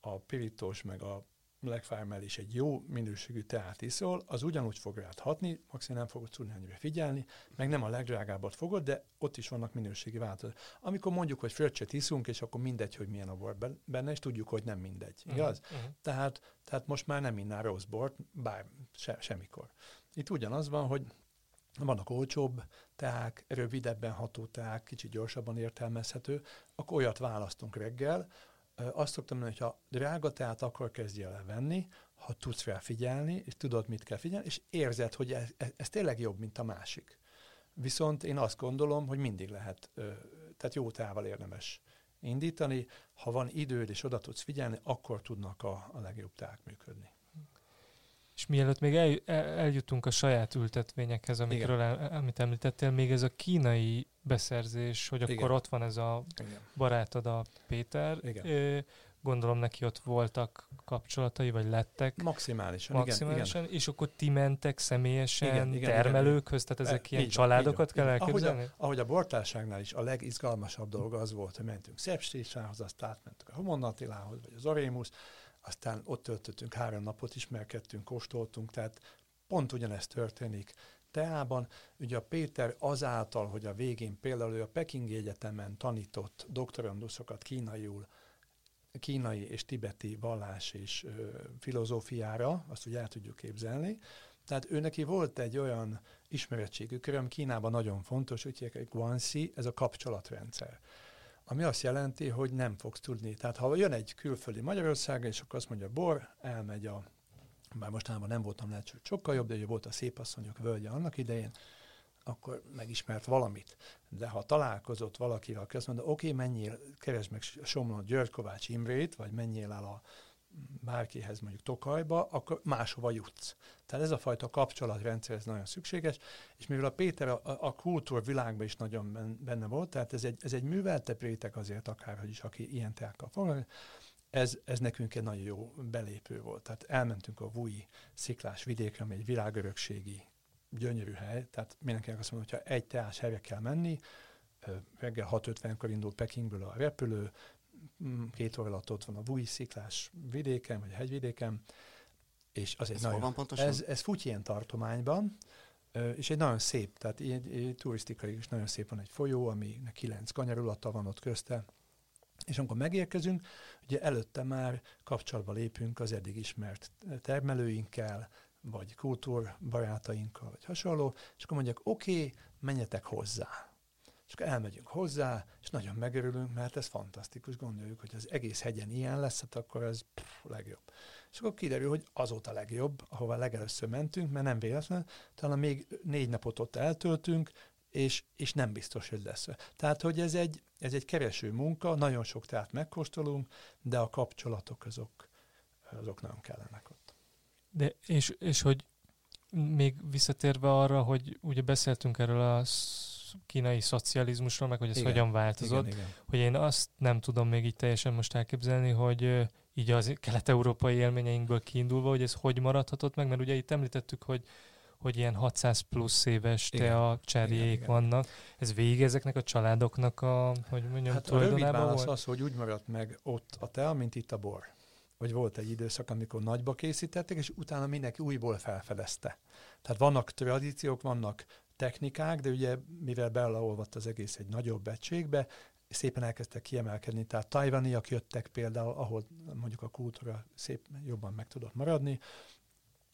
[0.00, 1.26] a pirítós meg a
[1.64, 6.08] Black Farmel is egy jó minőségű teát iszol, az ugyanúgy fog rád hatni, maximum nem
[6.08, 7.24] fogod annyira figyelni,
[7.56, 10.60] meg nem a legdrágábbat fogod, de ott is vannak minőségi változások.
[10.80, 14.48] Amikor mondjuk, hogy fröccset iszunk, és akkor mindegy, hogy milyen a bor benne, és tudjuk,
[14.48, 15.22] hogy nem mindegy.
[15.24, 15.60] Uh-huh, igaz?
[15.64, 15.90] Uh-huh.
[16.02, 19.70] Tehát, tehát most már nem innál rossz bort, bár se, semmikor.
[20.14, 21.06] Itt ugyanaz van, hogy
[21.78, 22.62] vannak olcsóbb
[22.96, 26.42] teák, rövidebben ható teák, kicsit gyorsabban értelmezhető,
[26.74, 28.28] akkor olyat választunk reggel,
[28.74, 33.42] azt szoktam mondani, hogy ha drága teát akkor kezdje el venni, ha tudsz rá figyelni,
[33.46, 36.62] és tudod, mit kell figyelni, és érzed, hogy ez, ez, ez tényleg jobb, mint a
[36.62, 37.18] másik.
[37.72, 39.90] Viszont én azt gondolom, hogy mindig lehet,
[40.56, 41.82] tehát jó teával érdemes
[42.20, 42.86] indítani.
[43.14, 47.13] Ha van időd és oda tudsz figyelni, akkor tudnak a, a legjobb teák működni.
[48.34, 53.22] És mielőtt még el, el, eljutunk a saját ültetvényekhez, amikről el, amit említettél, még ez
[53.22, 55.50] a kínai beszerzés, hogy akkor Igen.
[55.50, 56.58] ott van ez a Igen.
[56.76, 58.18] barátod, a Péter.
[58.22, 58.84] Igen.
[59.24, 62.22] Gondolom neki ott voltak kapcsolatai, vagy lettek.
[62.22, 67.28] Maximálisan, Maximálisan, igen, és akkor ti mentek személyesen igen, igen, termelőkhöz, tehát ezek e, ilyen
[67.28, 68.58] családokat van, kell elképzelni?
[68.58, 73.02] Ahogy a, ahogy a bortárságnál is a legizgalmasabb dolga az volt, hogy mentünk Szepstésához, azt
[73.02, 75.10] átmentünk a Homonnatilához, vagy az Orémus,
[75.66, 79.00] aztán ott töltöttünk három napot, ismerkedtünk, kóstoltunk, tehát
[79.46, 80.72] pont ugyanezt történik
[81.10, 81.68] teában.
[81.96, 88.06] Ugye a Péter azáltal, hogy a végén például ő a Pekingi Egyetemen tanított doktoranduszokat kínaiul,
[88.98, 93.98] kínai és tibeti vallás és ö, filozófiára, azt ugye el tudjuk képzelni.
[94.46, 99.66] Tehát ő neki volt egy olyan ismeretségű köröm, Kínában nagyon fontos, úgy hívják, Guanxi, ez
[99.66, 100.80] a kapcsolatrendszer
[101.44, 103.34] ami azt jelenti, hogy nem fogsz tudni.
[103.34, 107.04] Tehát ha jön egy külföldi Magyarországra, és akkor azt mondja, bor, elmegy a,
[107.74, 110.88] bár mostanában nem voltam lehet, hogy sokkal jobb, de ugye volt a szép asszonyok völgye
[110.88, 111.50] annak idején,
[112.24, 113.76] akkor megismert valamit.
[114.08, 118.68] De ha találkozott valakivel, aki azt mondja, oké, okay, menjél, keresd meg Somlón György Kovács
[118.68, 120.02] Imrét, vagy menjél el a
[120.80, 123.56] bárkihez mondjuk Tokajba, akkor máshova jutsz.
[123.86, 126.18] Tehát ez a fajta kapcsolatrendszer, ez nagyon szükséges,
[126.56, 130.52] és mivel a Péter a, a kultúrvilágban is nagyon benne volt, tehát ez egy, ez
[130.52, 133.70] egy műveltebb réteg azért akárhogy is, aki ilyen teákkal foglalkozik,
[134.30, 136.62] ez, ez nekünk egy nagyon jó belépő volt.
[136.62, 140.28] Tehát elmentünk a Vúi sziklás vidékre, ami egy világörökségi
[140.70, 143.98] gyönyörű hely, tehát mindenkinek azt mondom, hogyha egy teás helyre kell menni,
[144.98, 147.30] reggel 6.50-kor indul Pekingből a repülő,
[148.32, 151.62] két óra alatt ott van a Vúj sziklás vidéken, vagy a hegyvidéken,
[152.52, 153.66] és az egy ez nagyon, van pontosan?
[153.66, 155.36] Ez, ez Futyén tartományban,
[156.14, 160.30] és egy nagyon szép, tehát ilyen, turisztikai is nagyon szép van egy folyó, ami kilenc
[160.30, 161.64] kanyarulata van ott közte,
[162.46, 163.46] és amikor megérkezünk,
[163.82, 168.28] ugye előtte már kapcsolatba lépünk az eddig ismert termelőinkkel,
[168.60, 173.73] vagy kultúrbarátainkkal, vagy hasonló, és akkor mondják, oké, okay, menjetek hozzá
[174.26, 178.90] és akkor elmegyünk hozzá, és nagyon megörülünk, mert ez fantasztikus, gondoljuk, hogy az egész hegyen
[178.90, 180.82] ilyen lesz, hát akkor ez pff, legjobb.
[181.32, 186.28] És akkor kiderül, hogy azóta legjobb, ahova legelőször mentünk, mert nem véletlen, talán még négy
[186.28, 187.50] napot ott eltöltünk,
[187.90, 189.48] és, és nem biztos, hogy lesz.
[189.76, 194.84] Tehát, hogy ez egy, ez egy kereső munka, nagyon sok tehát megkóstolunk, de a kapcsolatok
[194.84, 195.28] azok,
[195.90, 197.14] azok nagyon kellenek ott.
[197.70, 198.84] De és, és hogy
[199.50, 202.64] még visszatérve arra, hogy ugye beszéltünk erről a
[203.46, 206.12] kínai szocializmusról, meg hogy ez Igen, hogyan változott, Igen, igen.
[206.28, 211.62] hogy én azt nem tudom még így teljesen most elképzelni, hogy így az kelet-európai élményeinkből
[211.62, 214.42] kiindulva, hogy ez hogy maradhatott meg, mert ugye itt említettük, hogy
[215.04, 216.86] hogy ilyen 600 plusz éves Igen.
[216.86, 217.86] tea cserjék Igen, igen.
[217.86, 218.26] vannak.
[218.58, 222.08] Ez végig ezeknek a családoknak a, hogy mondjam, Hát a rövid válasz volt?
[222.08, 224.64] az, hogy úgy maradt meg ott a tea, mint itt a bor.
[225.18, 229.38] Vagy volt egy időszak, amikor nagyba készítették, és utána mindenki újból felfedezte.
[229.82, 231.44] Tehát vannak tradíciók, vannak
[231.76, 235.46] technikák, de ugye mivel beleolvadt az egész egy nagyobb egységbe,
[235.88, 237.24] szépen elkezdtek kiemelkedni.
[237.24, 242.20] Tehát tajvaniak jöttek például, ahol mondjuk a kultúra szép jobban meg tudott maradni,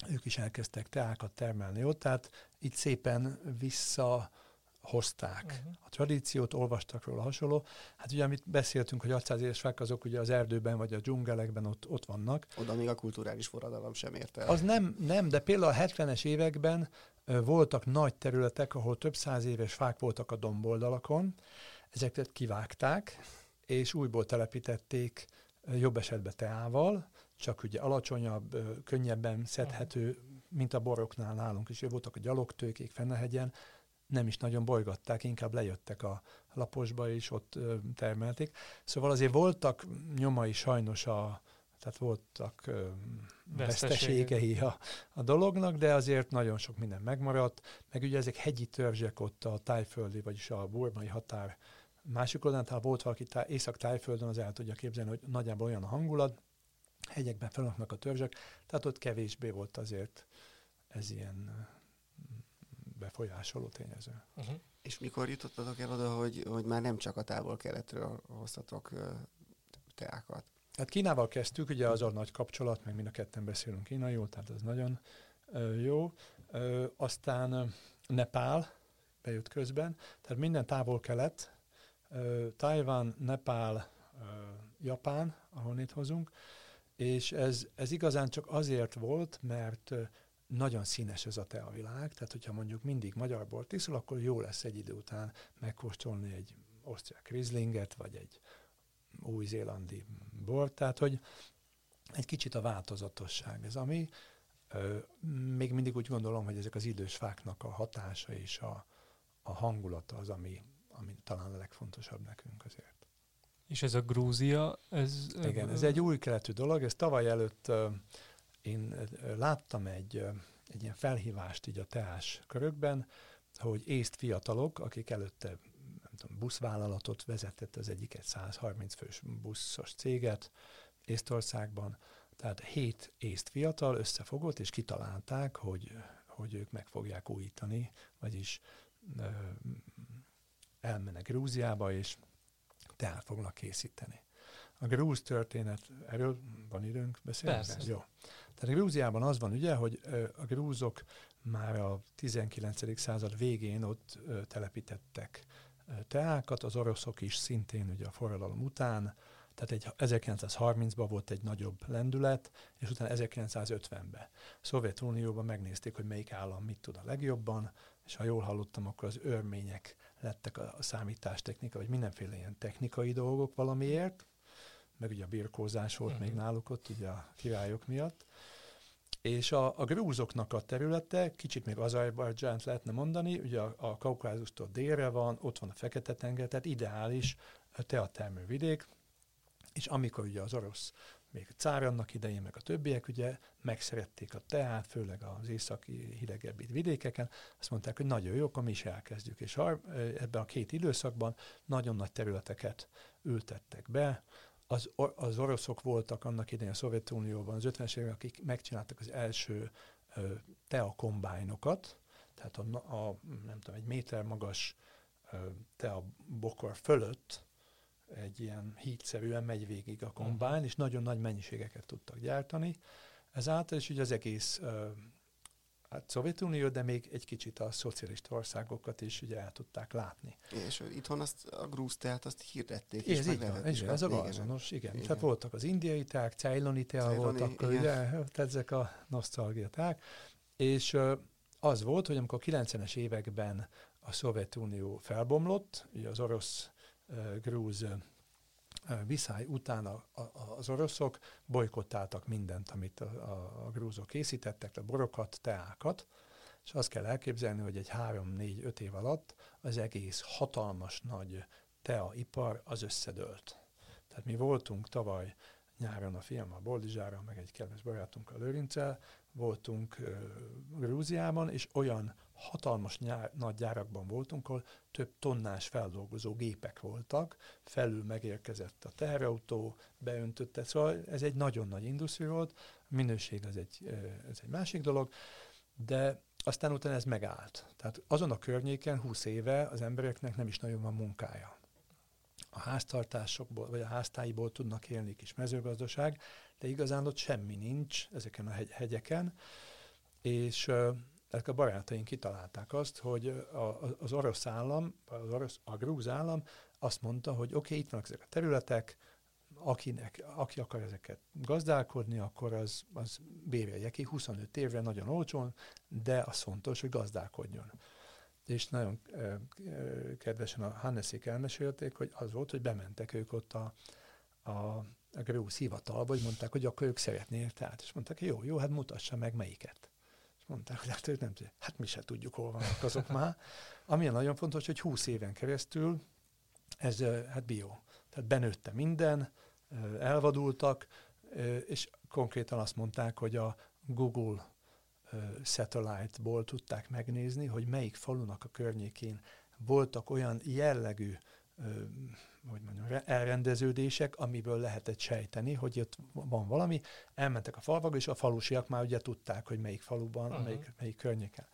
[0.09, 5.73] ők is elkezdtek teákat termelni ott, tehát itt szépen visszahozták Uh-huh.
[5.81, 7.67] a tradíciót, olvastak róla hasonló.
[7.97, 11.67] Hát ugye, amit beszéltünk, hogy 600 éves fák, azok ugye az erdőben vagy a dzsungelekben
[11.67, 12.47] ott, ott vannak.
[12.57, 14.49] Oda még a kulturális forradalom sem ért el.
[14.49, 16.89] Az nem, nem, de például a 70-es években
[17.25, 21.35] voltak nagy területek, ahol több száz éves fák voltak a domboldalakon,
[21.91, 23.19] ezeket kivágták,
[23.67, 25.27] és újból telepítették
[25.75, 31.81] jobb esetben teával, csak ugye alacsonyabb, könnyebben szedhető, mint a boroknál nálunk is.
[31.81, 33.53] Voltak a gyalogtőkék Fennehegyen,
[34.07, 36.23] nem is nagyon bolygatták, inkább lejöttek a
[36.55, 37.59] laposba, és ott
[37.95, 38.57] termelték.
[38.85, 41.43] Szóval azért voltak nyomai sajnos a,
[41.81, 42.89] tehát voltak ö,
[43.57, 44.79] veszteségei a,
[45.13, 49.59] a dolognak, de azért nagyon sok minden megmaradt, meg ugye ezek hegyi törzsek ott a
[49.59, 51.59] tájföldi, vagyis a burmai határ
[52.03, 55.87] másik oldalán, ha volt valaki tá- észak-tájföldön, az el tudja képzelni, hogy nagyjából olyan a
[55.87, 56.43] hangulat,
[57.09, 58.35] hegyekben felaknak a törzsek,
[58.67, 60.27] tehát ott kevésbé volt azért
[60.89, 61.63] ez ilyen ö,
[62.99, 64.23] befolyásoló tényező.
[64.35, 64.55] Uh-huh.
[64.83, 68.91] És mikor jutottatok el oda, hogy, hogy már nem csak a távol-keletről hoztatok
[69.95, 70.45] teákat?
[70.81, 74.51] Hát Kínával kezdtük, ugye az a nagy kapcsolat, meg mind a ketten beszélünk kínaiul, tehát
[74.51, 75.01] ez nagyon
[75.83, 76.13] jó.
[76.97, 77.75] Aztán
[78.07, 78.73] Nepál
[79.23, 81.57] bejött közben, tehát minden távol-kelet,
[82.09, 83.91] ö, Tajvan, Nepál,
[84.83, 86.31] Japán, ahonnét hozunk,
[86.97, 89.95] és ez, ez igazán csak azért volt, mert
[90.47, 94.65] nagyon színes ez a teavilág, tehát hogyha mondjuk mindig magyar bort iszol, akkor jó lesz
[94.65, 98.41] egy idő után megkóstolni egy osztrák rizlinget, vagy egy
[99.23, 100.05] új-zélandi
[100.45, 101.21] bort, tehát hogy
[102.13, 104.09] egy kicsit a változatosság ez, ami
[104.69, 104.99] ö,
[105.57, 108.87] még mindig úgy gondolom, hogy ezek az idős fáknak a hatása és a,
[109.43, 113.07] a hangulata az, ami, ami talán a legfontosabb nekünk azért.
[113.67, 115.27] És ez a Grúzia, ez...
[115.43, 117.89] Igen, ez egy új keletű dolog, ez tavaly előtt ö,
[118.63, 120.31] én ö, láttam egy, ö,
[120.67, 123.07] egy ilyen felhívást így a teás körökben,
[123.55, 125.59] hogy észt fiatalok, akik előtte
[126.21, 130.51] tudom, buszvállalatot vezetett az egyik egy 130 fős buszos céget
[131.05, 131.99] Észtországban,
[132.37, 135.93] tehát hét észt fiatal összefogott, és kitalálták, hogy,
[136.27, 138.61] hogy ők meg fogják újítani, vagyis
[139.17, 139.29] ö,
[140.81, 142.17] elmennek Grúziába, és
[142.97, 144.21] teát fognak készíteni.
[144.79, 147.57] A grúz történet, erről van időnk beszélni?
[147.57, 147.79] Persze.
[147.87, 148.05] Jó.
[148.55, 150.01] Tehát Grúziában az van ugye, hogy
[150.37, 151.03] a grúzok
[151.43, 153.01] már a 19.
[153.01, 155.45] század végén ott telepítettek
[156.09, 159.15] teákat, az oroszok is szintén ugye a forradalom után,
[159.55, 164.29] tehát egy 1930-ban volt egy nagyobb lendület, és utána 1950-ben.
[164.61, 167.71] Szovjetunióban megnézték, hogy melyik állam mit tud a legjobban,
[168.05, 173.13] és ha jól hallottam, akkor az örmények lettek a, a számítástechnika, vagy mindenféle ilyen technikai
[173.13, 174.27] dolgok valamiért,
[174.97, 176.23] meg ugye a birkózás volt Mhm.
[176.23, 178.27] még náluk ott, ugye a királyok miatt.
[179.21, 184.69] És a, a grúzoknak a területe, kicsit még Azerbajdzsánt lehetne mondani, ugye a, a Kaukázustól
[184.73, 187.37] délre van, ott van a Fekete-tenger, tehát ideális
[187.73, 188.89] teatermő vidék,
[189.73, 190.93] és amikor ugye az orosz,
[191.33, 196.15] még a cár annak idején, meg a többiek ugye megszerették a teát, főleg az északi
[196.19, 199.41] hidegebb vidékeken, azt mondták, hogy nagyon jó, akkor mi is elkezdjük.
[199.41, 199.57] És
[200.17, 202.89] ebben a két időszakban nagyon nagy területeket
[203.23, 204.23] ültettek be,
[204.73, 209.11] az, or- az oroszok voltak annak idején a Szovjetunióban, az 50-es évek, akik megcsináltak az
[209.11, 209.71] első
[210.15, 210.33] ö,
[210.69, 211.99] tea kombájnokat,
[212.35, 212.63] tehát a,
[213.09, 214.77] a, nem tudom, egy méter magas
[215.31, 215.37] ö,
[215.77, 217.45] tea bokor fölött
[218.15, 222.77] egy ilyen hídszerűen megy végig a kombájn, és nagyon nagy mennyiségeket tudtak gyártani.
[223.33, 224.91] Ezáltal is ugye az egész ö,
[225.91, 230.37] hát Szovjetunió, de még egy kicsit a szocialista országokat is ugye el tudták látni.
[230.67, 233.09] És itthon azt a grúz teát azt hirdették.
[233.09, 234.95] Ez és így meg van, is ez, ez a azonos, igen.
[234.95, 235.07] Igen.
[235.07, 239.69] Tehát voltak az indiai teák, ceyloni tea Ceyloni, volt akkor, ugye, tehát ezek a nosztalgia
[239.69, 240.03] teák.
[240.57, 240.97] És
[241.61, 243.69] az volt, hogy amikor a 90-es években
[244.01, 246.71] a Szovjetunió felbomlott, ugye az orosz
[247.43, 247.87] grúz
[249.07, 250.23] viszály után a, a,
[250.57, 256.07] az oroszok bolykottáltak mindent, amit a, a, a grúzok készítettek, a borokat, teákat,
[256.65, 261.45] és azt kell elképzelni, hogy egy három-négy-öt év alatt az egész hatalmas nagy
[261.83, 263.59] teaipar az összedőlt.
[264.09, 265.35] Tehát mi voltunk tavaly
[265.79, 267.85] nyáron a film a Boldizsára, meg egy kedves
[268.25, 268.99] a Lőrincel,
[269.33, 270.09] voltunk uh,
[270.79, 278.05] Grúziában, és olyan hatalmas nyár, nagy gyárakban voltunk, ahol több tonnás feldolgozó gépek voltak, felül
[278.05, 283.87] megérkezett a teherautó, beöntötte, szóval ez egy nagyon nagy industri volt, a minőség az egy,
[284.31, 285.13] ez egy másik dolog,
[285.75, 287.67] de aztán utána ez megállt.
[287.77, 291.59] Tehát azon a környéken 20 éve az embereknek nem is nagyon van munkája.
[292.51, 296.21] A háztartásokból, vagy a háztáiból tudnak élni kis mezőgazdaság,
[296.59, 299.35] de igazán ott semmi nincs ezeken a hegy- hegyeken,
[300.21, 300.71] és
[301.31, 303.47] ezek a barátaink kitalálták azt, hogy
[303.99, 306.43] az orosz állam, az orosz, a grúz állam
[306.79, 308.99] azt mondta, hogy oké, okay, itt vannak ezek a területek,
[309.55, 315.55] akinek, aki akar ezeket gazdálkodni, akkor az, az bérelje ki 25 évre nagyon olcsón,
[315.89, 317.73] de az fontos, hogy gazdálkodjon.
[318.45, 319.01] És nagyon
[320.19, 323.75] kedvesen a Hanneszék elmesélték, hogy az volt, hogy bementek ők ott a,
[324.43, 328.57] a, a grúz hivatalba, hogy mondták, hogy akkor ők szeretnék, tehát, és mondták, jó, jó,
[328.57, 329.90] hát mutassa meg melyiket.
[330.51, 333.37] Mondták, hogy hát ők nem tudják, hát mi se tudjuk, hol vannak azok már.
[333.87, 336.01] Ami nagyon fontos, hogy 20 éven keresztül
[336.79, 337.69] ez hát bio.
[338.09, 339.33] Tehát benőtte minden,
[339.99, 340.87] elvadultak,
[341.67, 344.55] és konkrétan azt mondták, hogy a Google
[345.45, 349.21] satellite-ból tudták megnézni, hogy melyik falunak a környékén
[349.57, 351.17] voltak olyan jellegű
[352.51, 356.81] hogy mondjam, elrendeződések, amiből lehetett sejteni, hogy ott van valami.
[357.15, 360.45] Elmentek a falvakba, és a falusiak már ugye tudták, hogy melyik faluban, uh-huh.
[360.45, 361.47] melyik, melyik környéken.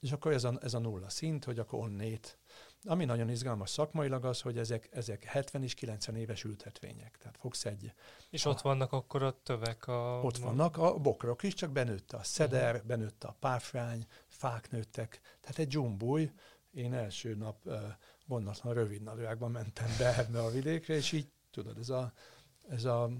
[0.00, 2.38] És akkor ez a, ez a nulla szint, hogy akkor onnét
[2.84, 7.18] ami nagyon izgalmas szakmailag az, hogy ezek, ezek 70 és 90 éves ültetvények.
[7.18, 7.92] Tehát fogsz egy...
[8.30, 10.20] És a, ott vannak akkor a tövek a...
[10.22, 12.86] Ott vannak a bokrok is, csak benőtte a szeder, uh-huh.
[12.86, 15.20] benőtte a párfrány, fák nőttek.
[15.40, 16.30] Tehát egy dzsumbúj.
[16.70, 17.82] Én első nap uh,
[18.32, 22.12] gondatlan rövid nadrágban mentem be ebbe a vidékre, és így tudod, ez a,
[22.68, 23.10] ez a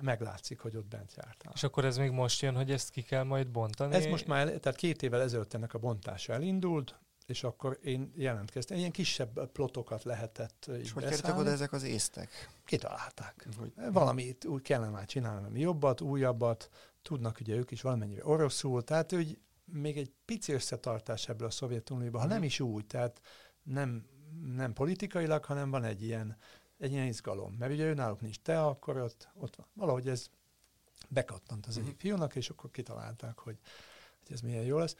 [0.00, 1.52] meglátszik, hogy ott bent jártál.
[1.54, 3.94] És akkor ez még most jön, hogy ezt ki kell majd bontani?
[3.94, 8.76] Ez most már, tehát két évvel ezelőtt ennek a bontása elindult, és akkor én jelentkeztem.
[8.76, 12.30] Ilyen kisebb plotokat lehetett És hogy kerültek oda ezek az észtek?
[12.64, 13.46] Kitalálták.
[13.58, 13.72] Hogy...
[13.92, 16.68] Valamit úgy kellene már csinálni, ami jobbat, újabbat,
[17.02, 22.20] tudnak ugye ők is valamennyire oroszul, tehát hogy még egy pici összetartás ebből a Szovjetunióban,
[22.20, 22.46] ha nem mhm.
[22.46, 23.20] is úgy, tehát
[23.62, 24.06] nem,
[24.42, 26.36] nem politikailag, hanem van egy ilyen,
[26.78, 27.52] egy ilyen izgalom.
[27.52, 29.66] Mert ugye ő náluk nincs te, akkor ott, ott van.
[29.72, 30.30] Valahogy ez
[31.08, 32.00] bekattant az egyik mhm.
[32.00, 33.58] fiúnak, és akkor kitalálták, hogy,
[34.22, 34.96] hogy ez milyen jó lesz.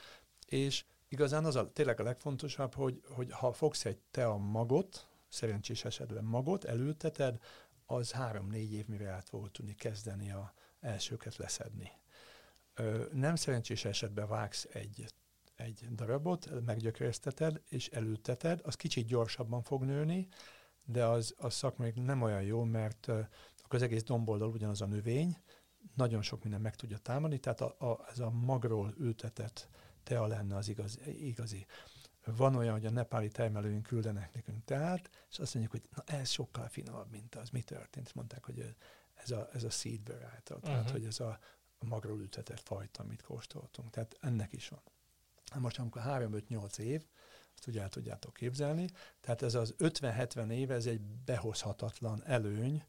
[0.47, 5.09] És igazán az a, tényleg a legfontosabb, hogy, hogy ha fogsz egy te a magot,
[5.29, 7.39] szerencsés esetben magot, elülteted,
[7.87, 11.91] az három-négy év mire át fogod tudni kezdeni a elsőket leszedni.
[12.75, 15.07] Ö, nem szerencsés esetben vágsz egy,
[15.57, 20.29] egy darabot, meggyökereszteted és elülteted, az kicsit gyorsabban fog nőni,
[20.85, 23.27] de az, az szakmai nem olyan jó, mert uh,
[23.63, 25.37] akkor az egész domboldal ugyanaz a növény,
[25.95, 29.69] nagyon sok minden meg tudja támadni, tehát a, a, ez a magról ültetett
[30.03, 31.67] tea lenne az igaz, igazi.
[32.25, 36.31] Van olyan, hogy a nepáli termelőink küldenek nekünk teát, és azt mondjuk, hogy na, ez
[36.31, 37.51] sokkal finomabb, mint az.
[37.51, 38.15] Mi történt?
[38.15, 38.75] Mondták, hogy
[39.15, 40.61] ez a, ez a seed variety, uh-huh.
[40.61, 41.39] tehát hogy ez a,
[41.79, 43.91] a magról ültetett fajta, amit kóstoltunk.
[43.91, 44.83] Tehát ennek is van.
[45.55, 47.07] Most amikor 3-5-8 év,
[47.55, 48.89] azt ugye el tudjátok képzelni,
[49.21, 52.85] tehát ez az 50-70 év, ez egy behozhatatlan előny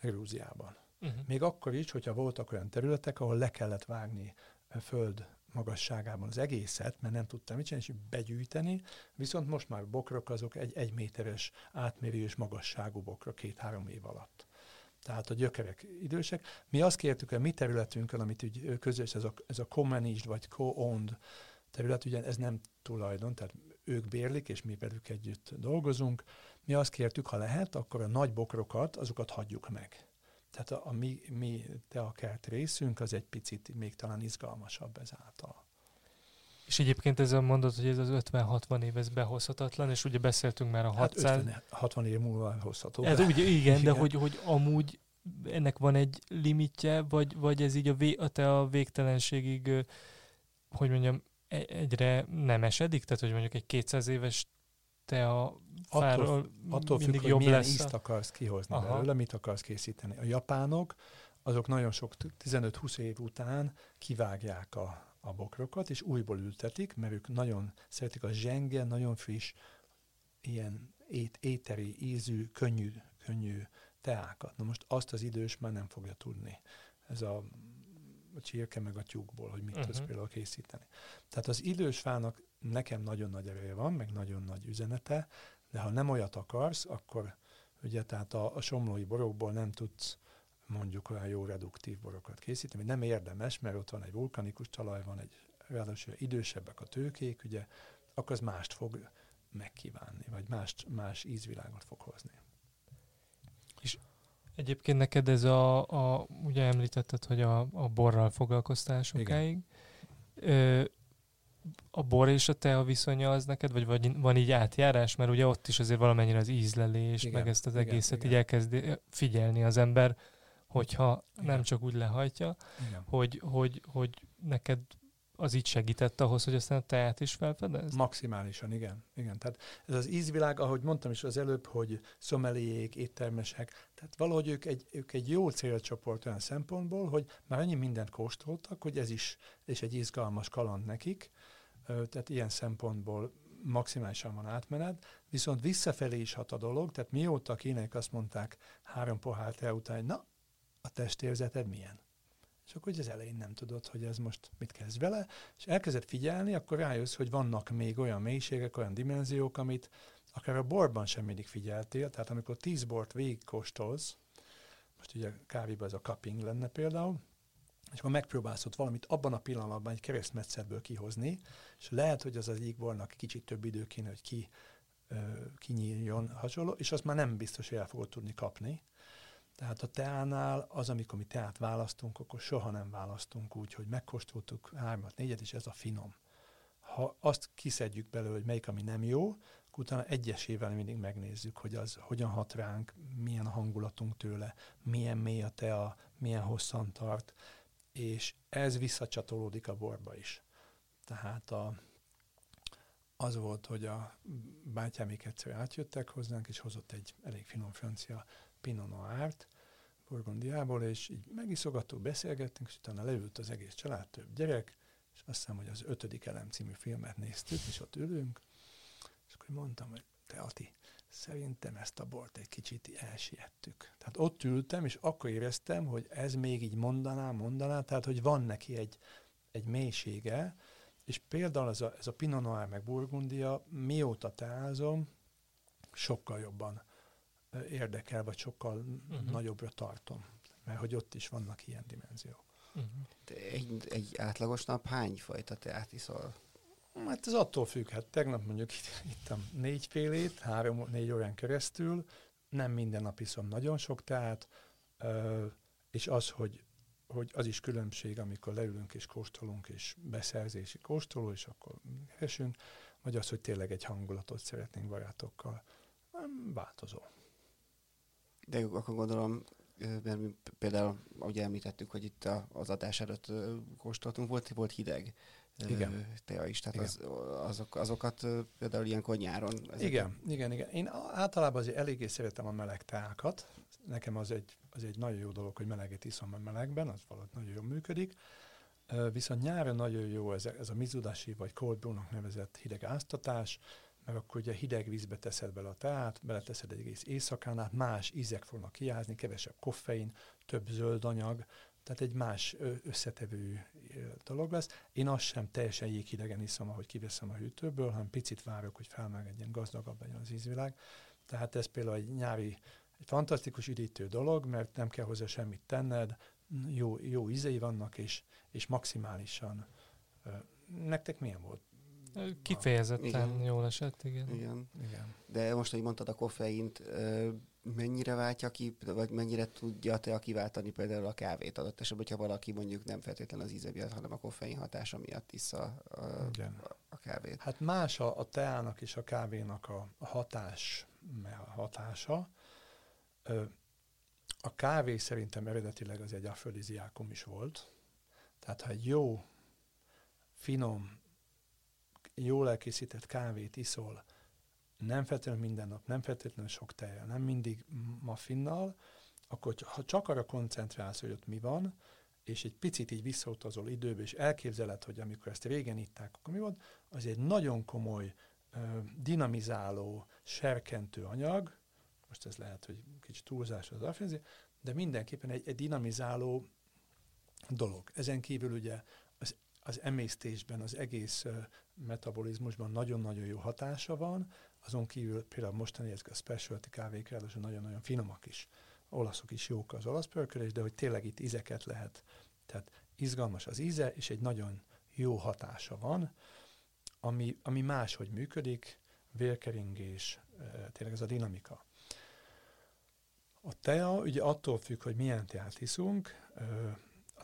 [0.00, 0.76] Grúziában.
[1.00, 1.26] Uh-huh.
[1.26, 4.34] Még akkor is, hogyha voltak olyan területek, ahol le kellett vágni
[4.80, 8.82] föld magasságában az egészet, mert nem tudtam mit csinálni, és begyűjteni,
[9.14, 14.46] viszont most már bokrok azok egy egy méteres átmérő és magasságú bokrok két-három év alatt.
[15.02, 16.46] Tehát a gyökerek idősek.
[16.68, 20.26] Mi azt kértük, hogy a mi területünkön, amit úgy közös, ez a, ez a co-managed
[20.26, 21.18] vagy co-owned
[21.70, 23.54] terület, ugye ez nem tulajdon, tehát
[23.84, 26.24] ők bérlik, és mi velük együtt dolgozunk.
[26.64, 30.08] Mi azt kértük, ha lehet, akkor a nagy bokrokat, azokat hagyjuk meg.
[30.50, 31.64] Tehát a, a mi, mi
[32.14, 35.64] kert részünk az egy picit még talán izgalmasabb ezáltal.
[36.66, 40.70] És egyébként ez a mondat, hogy ez az 50-60 év, ez behozhatatlan, és ugye beszéltünk
[40.70, 41.30] már a 600...
[41.30, 43.04] Hát 50, 60 év múlva hozható.
[43.04, 44.98] Ez ugye, igen, igen, de hogy, hogy amúgy
[45.44, 49.86] ennek van egy limitje, vagy, vagy ez így a, vé, a te a végtelenségig,
[50.70, 53.04] hogy mondjam, egyre nem esedik?
[53.04, 54.46] Tehát, hogy mondjuk egy 200 éves
[55.04, 58.92] te a fáról attól, attól függ, hogy milyen lesz ízt akarsz kihozni Aha.
[58.92, 60.16] belőle, mit akarsz készíteni.
[60.16, 60.94] A japánok,
[61.42, 67.28] azok nagyon sok, 15-20 év után kivágják a, a bokrokat, és újból ültetik, mert ők
[67.28, 69.52] nagyon szeretik a zsenge, nagyon friss,
[70.40, 72.92] ilyen ét, éteri, ízű, könnyű,
[73.24, 73.62] könnyű
[74.00, 74.56] teákat.
[74.56, 76.58] Na most azt az idős már nem fogja tudni.
[77.08, 77.44] Ez a
[78.36, 79.84] a csirke meg a tyúkból, hogy mit uh-huh.
[79.84, 80.06] tudsz Mhm.
[80.06, 80.84] például készíteni.
[81.28, 85.28] Tehát az idős fának nekem nagyon nagy ereje van, meg nagyon nagy üzenete,
[85.70, 87.36] de ha nem olyat akarsz, akkor
[87.82, 90.18] ugye tehát a, a somlói borokból nem tudsz
[90.66, 95.18] mondjuk olyan jó reduktív borokat készíteni, nem érdemes, mert ott van egy vulkanikus talaj, van
[95.18, 95.30] egy
[95.66, 97.66] ráadásul idősebbek a tőkék, ugye,
[98.14, 99.08] akkor az mást fog
[99.50, 102.30] megkívánni, vagy más, más ízvilágot fog hozni.
[104.60, 109.58] Egyébként neked ez a, a ugye említetted, hogy a, a borral foglalkoztál sokáig.
[110.34, 110.82] Ö,
[111.90, 115.16] a bor és a tea viszonya az neked, vagy, vagy van így átjárás?
[115.16, 118.30] Mert ugye ott is azért valamennyire az ízlelés, Igen, meg ezt az igen, egészet igen.
[118.30, 120.16] így elkezdi figyelni az ember,
[120.66, 121.44] hogyha Igen.
[121.44, 122.56] nem csak úgy lehajtja,
[122.88, 123.04] Igen.
[123.08, 124.10] hogy, hogy, hogy
[124.42, 124.78] neked
[125.40, 127.96] az így segített ahhoz, hogy aztán a teát is felfedezd?
[127.96, 129.04] Maximálisan, igen.
[129.14, 129.38] igen.
[129.38, 134.64] Tehát ez az ízvilág, ahogy mondtam is az előbb, hogy szomeliék, éttermesek, tehát valahogy ők
[134.64, 139.36] egy, ők egy jó célcsoport olyan szempontból, hogy már annyi mindent kóstoltak, hogy ez is
[139.64, 141.30] és egy izgalmas kaland nekik,
[141.86, 143.32] tehát ilyen szempontból
[143.62, 149.18] maximálisan van átmenet, viszont visszafelé is hat a dolog, tehát mióta kínaiak azt mondták három
[149.18, 150.26] pohár tea után, na,
[150.80, 152.00] a testérzeted milyen?
[152.70, 155.26] És akkor ugye az elején nem tudod, hogy ez most mit kezd vele,
[155.58, 159.90] és elkezded figyelni, akkor rájössz, hogy vannak még olyan mélységek, olyan dimenziók, amit
[160.32, 164.16] akár a borban sem mindig figyeltél, tehát amikor tíz bort végigkóstolsz,
[164.96, 167.20] most ugye kávéban ez a cupping lenne például,
[167.92, 171.40] és akkor megpróbálsz ott valamit abban a pillanatban egy keresztmetszetből kihozni,
[171.78, 174.48] és lehet, hogy az az bornak kicsit több idő kéne, hogy ki,
[175.08, 175.16] ö,
[175.56, 178.82] kinyíljon hasonló, és azt már nem biztos, hogy el fogod tudni kapni.
[179.60, 184.72] Tehát a teánál az, amikor mi teát választunk, akkor soha nem választunk úgy, hogy megkóstoltuk
[184.76, 186.14] hármat, négyet, és ez a finom.
[186.80, 189.28] Ha azt kiszedjük belőle, hogy melyik, ami nem jó,
[189.66, 195.18] akkor utána egyesével mindig megnézzük, hogy az hogyan hat ránk, milyen a hangulatunk tőle, milyen
[195.18, 197.34] mély a tea, milyen hosszan tart,
[197.92, 200.42] és ez visszacsatolódik a borba is.
[201.04, 201.74] Tehát a,
[203.16, 204.18] az volt, hogy a
[204.62, 208.24] bátyámék egyszer átjöttek hozzánk, és hozott egy elég finom francia
[208.60, 209.48] Pinot Noir-t,
[210.08, 214.74] Burgundiából, és így megiszogattuk, beszélgettünk, és utána leült az egész család, több gyerek,
[215.14, 218.40] és azt hiszem, hogy az ötödik elem című filmet néztük, és ott ülünk,
[219.28, 220.72] és akkor mondtam, hogy te Ati,
[221.08, 223.94] szerintem ezt a bort egy kicsit elsiettük.
[223.98, 228.42] Tehát ott ültem, és akkor éreztem, hogy ez még így mondaná, mondaná, tehát hogy van
[228.42, 228.98] neki egy,
[229.50, 230.56] egy mélysége,
[231.04, 235.08] és például ez a, ez a Pinot Noir meg Burgundia, mióta teázom,
[235.92, 236.82] sokkal jobban
[237.70, 239.30] érdekel, vagy sokkal uh-huh.
[239.30, 240.24] nagyobbra tartom.
[240.64, 242.44] Mert hogy ott is vannak ilyen dimenziók.
[242.74, 242.90] Uh-huh.
[243.52, 246.34] Egy, egy átlagos nap hány fajta teát iszol?
[247.06, 252.04] Hát ez attól függ, hát tegnap mondjuk itt, ittam négy félét, három-négy órán keresztül,
[252.48, 254.48] nem minden nap iszom nagyon sok teát,
[255.90, 256.64] és az, hogy,
[257.06, 261.72] hogy az is különbség, amikor leülünk és kóstolunk, és beszerzési kóstoló, és akkor
[262.06, 262.56] keresünk,
[263.02, 265.62] vagy az, hogy tényleg egy hangulatot szeretnénk barátokkal.
[266.12, 266.98] Nem változó.
[268.50, 269.42] De akkor gondolom,
[270.02, 273.32] mert mi például, ahogy említettük, hogy itt a, az adás előtt
[273.78, 275.12] kóstoltunk, volt, volt hideg
[275.68, 276.06] Igen.
[276.24, 276.86] tea is, tehát Igen.
[276.86, 278.26] az, azok, azokat
[278.58, 279.52] például ilyenkor nyáron.
[279.72, 280.68] ezek- Igen, igen, igen.
[280.68, 283.48] Én általában azért eléggé szeretem a meleg teákat.
[283.86, 287.30] Nekem az egy, az egy nagyon jó dolog, hogy meleget iszom a melegben, az valahogy
[287.34, 288.14] nagyon jól működik.
[289.12, 293.58] Viszont nyáron nagyon jó ez, a- ez a mizudashi vagy cold brew-nak nevezett hideg áztatás,
[294.04, 298.10] mert akkor ugye hideg vízbe teszed bele a teát, beleteszed egy egész éjszakán át, más
[298.14, 300.12] ízek fognak kiázni, kevesebb koffein,
[300.46, 301.44] több zöld anyag,
[301.82, 303.66] tehát egy más összetevő
[304.24, 304.68] dolog lesz.
[304.92, 309.52] Én azt sem teljesen jéghidegen iszom, ahogy kiveszem a hűtőből, hanem picit várok, hogy felmelegedjen,
[309.52, 310.76] gazdagabb legyen az ízvilág.
[311.26, 312.58] Tehát ez például egy nyári,
[312.98, 316.16] egy fantasztikus üdítő dolog, mert nem kell hozzá semmit tenned,
[316.66, 319.66] jó, jó ízei vannak, és, és maximálisan.
[320.66, 321.60] Nektek milyen volt?
[322.42, 323.40] Kifejezetten Igen.
[323.40, 324.34] jól esett, igen.
[324.34, 324.70] Igen.
[324.82, 325.14] Igen.
[325.26, 326.82] De most, hogy mondtad a koffeint,
[327.62, 332.52] mennyire váltja ki, vagy mennyire tudja te kiváltani például a kávét adott esetben, hogyha valaki
[332.52, 336.60] mondjuk nem feltétlenül az íze miatt, hanem a koffein hatása miatt issza a, Igen.
[336.88, 337.40] a kávét.
[337.40, 340.86] Hát más a, a teának és a kávénak a, a hatás,
[341.46, 342.28] a hatása.
[344.42, 347.72] A kávé szerintem eredetileg az egy afrodiziákum is volt.
[348.38, 349.24] Tehát ha egy jó,
[350.32, 350.99] finom,
[352.24, 354.04] jól elkészített kávét iszol,
[354.76, 357.64] nem feltétlenül minden nap, nem feltétlenül sok tejjel, nem mindig
[358.00, 358.76] maffinnal,
[359.28, 361.74] akkor ha csak arra koncentrálsz, hogy ott mi van,
[362.24, 366.40] és egy picit így visszautazol időbe, és elképzeled, hogy amikor ezt régen itták, akkor mi
[366.40, 368.14] volt, az egy nagyon komoly,
[368.96, 371.58] dinamizáló, serkentő anyag,
[372.08, 374.20] most ez lehet, hogy kicsit túlzás az afrézi,
[374.60, 376.48] de mindenképpen egy, egy dinamizáló
[377.48, 377.90] dolog.
[377.94, 378.82] Ezen kívül ugye
[379.60, 381.26] az, emésztésben, az egész
[381.74, 384.32] metabolizmusban nagyon-nagyon jó hatása van,
[384.66, 388.48] azon kívül például mostani ezek a specialty kávék ráadásul nagyon-nagyon finomak is.
[388.88, 392.04] Olaszok is jók az olasz pörkölés, de hogy tényleg itt ízeket lehet.
[392.46, 394.62] Tehát izgalmas az íze, és egy nagyon
[394.94, 396.12] jó hatása van,
[397.00, 398.78] ami, ami máshogy működik,
[399.12, 400.20] vérkeringés,
[400.72, 401.64] tényleg ez a dinamika.
[403.42, 406.30] A tea ugye attól függ, hogy milyen teát iszunk,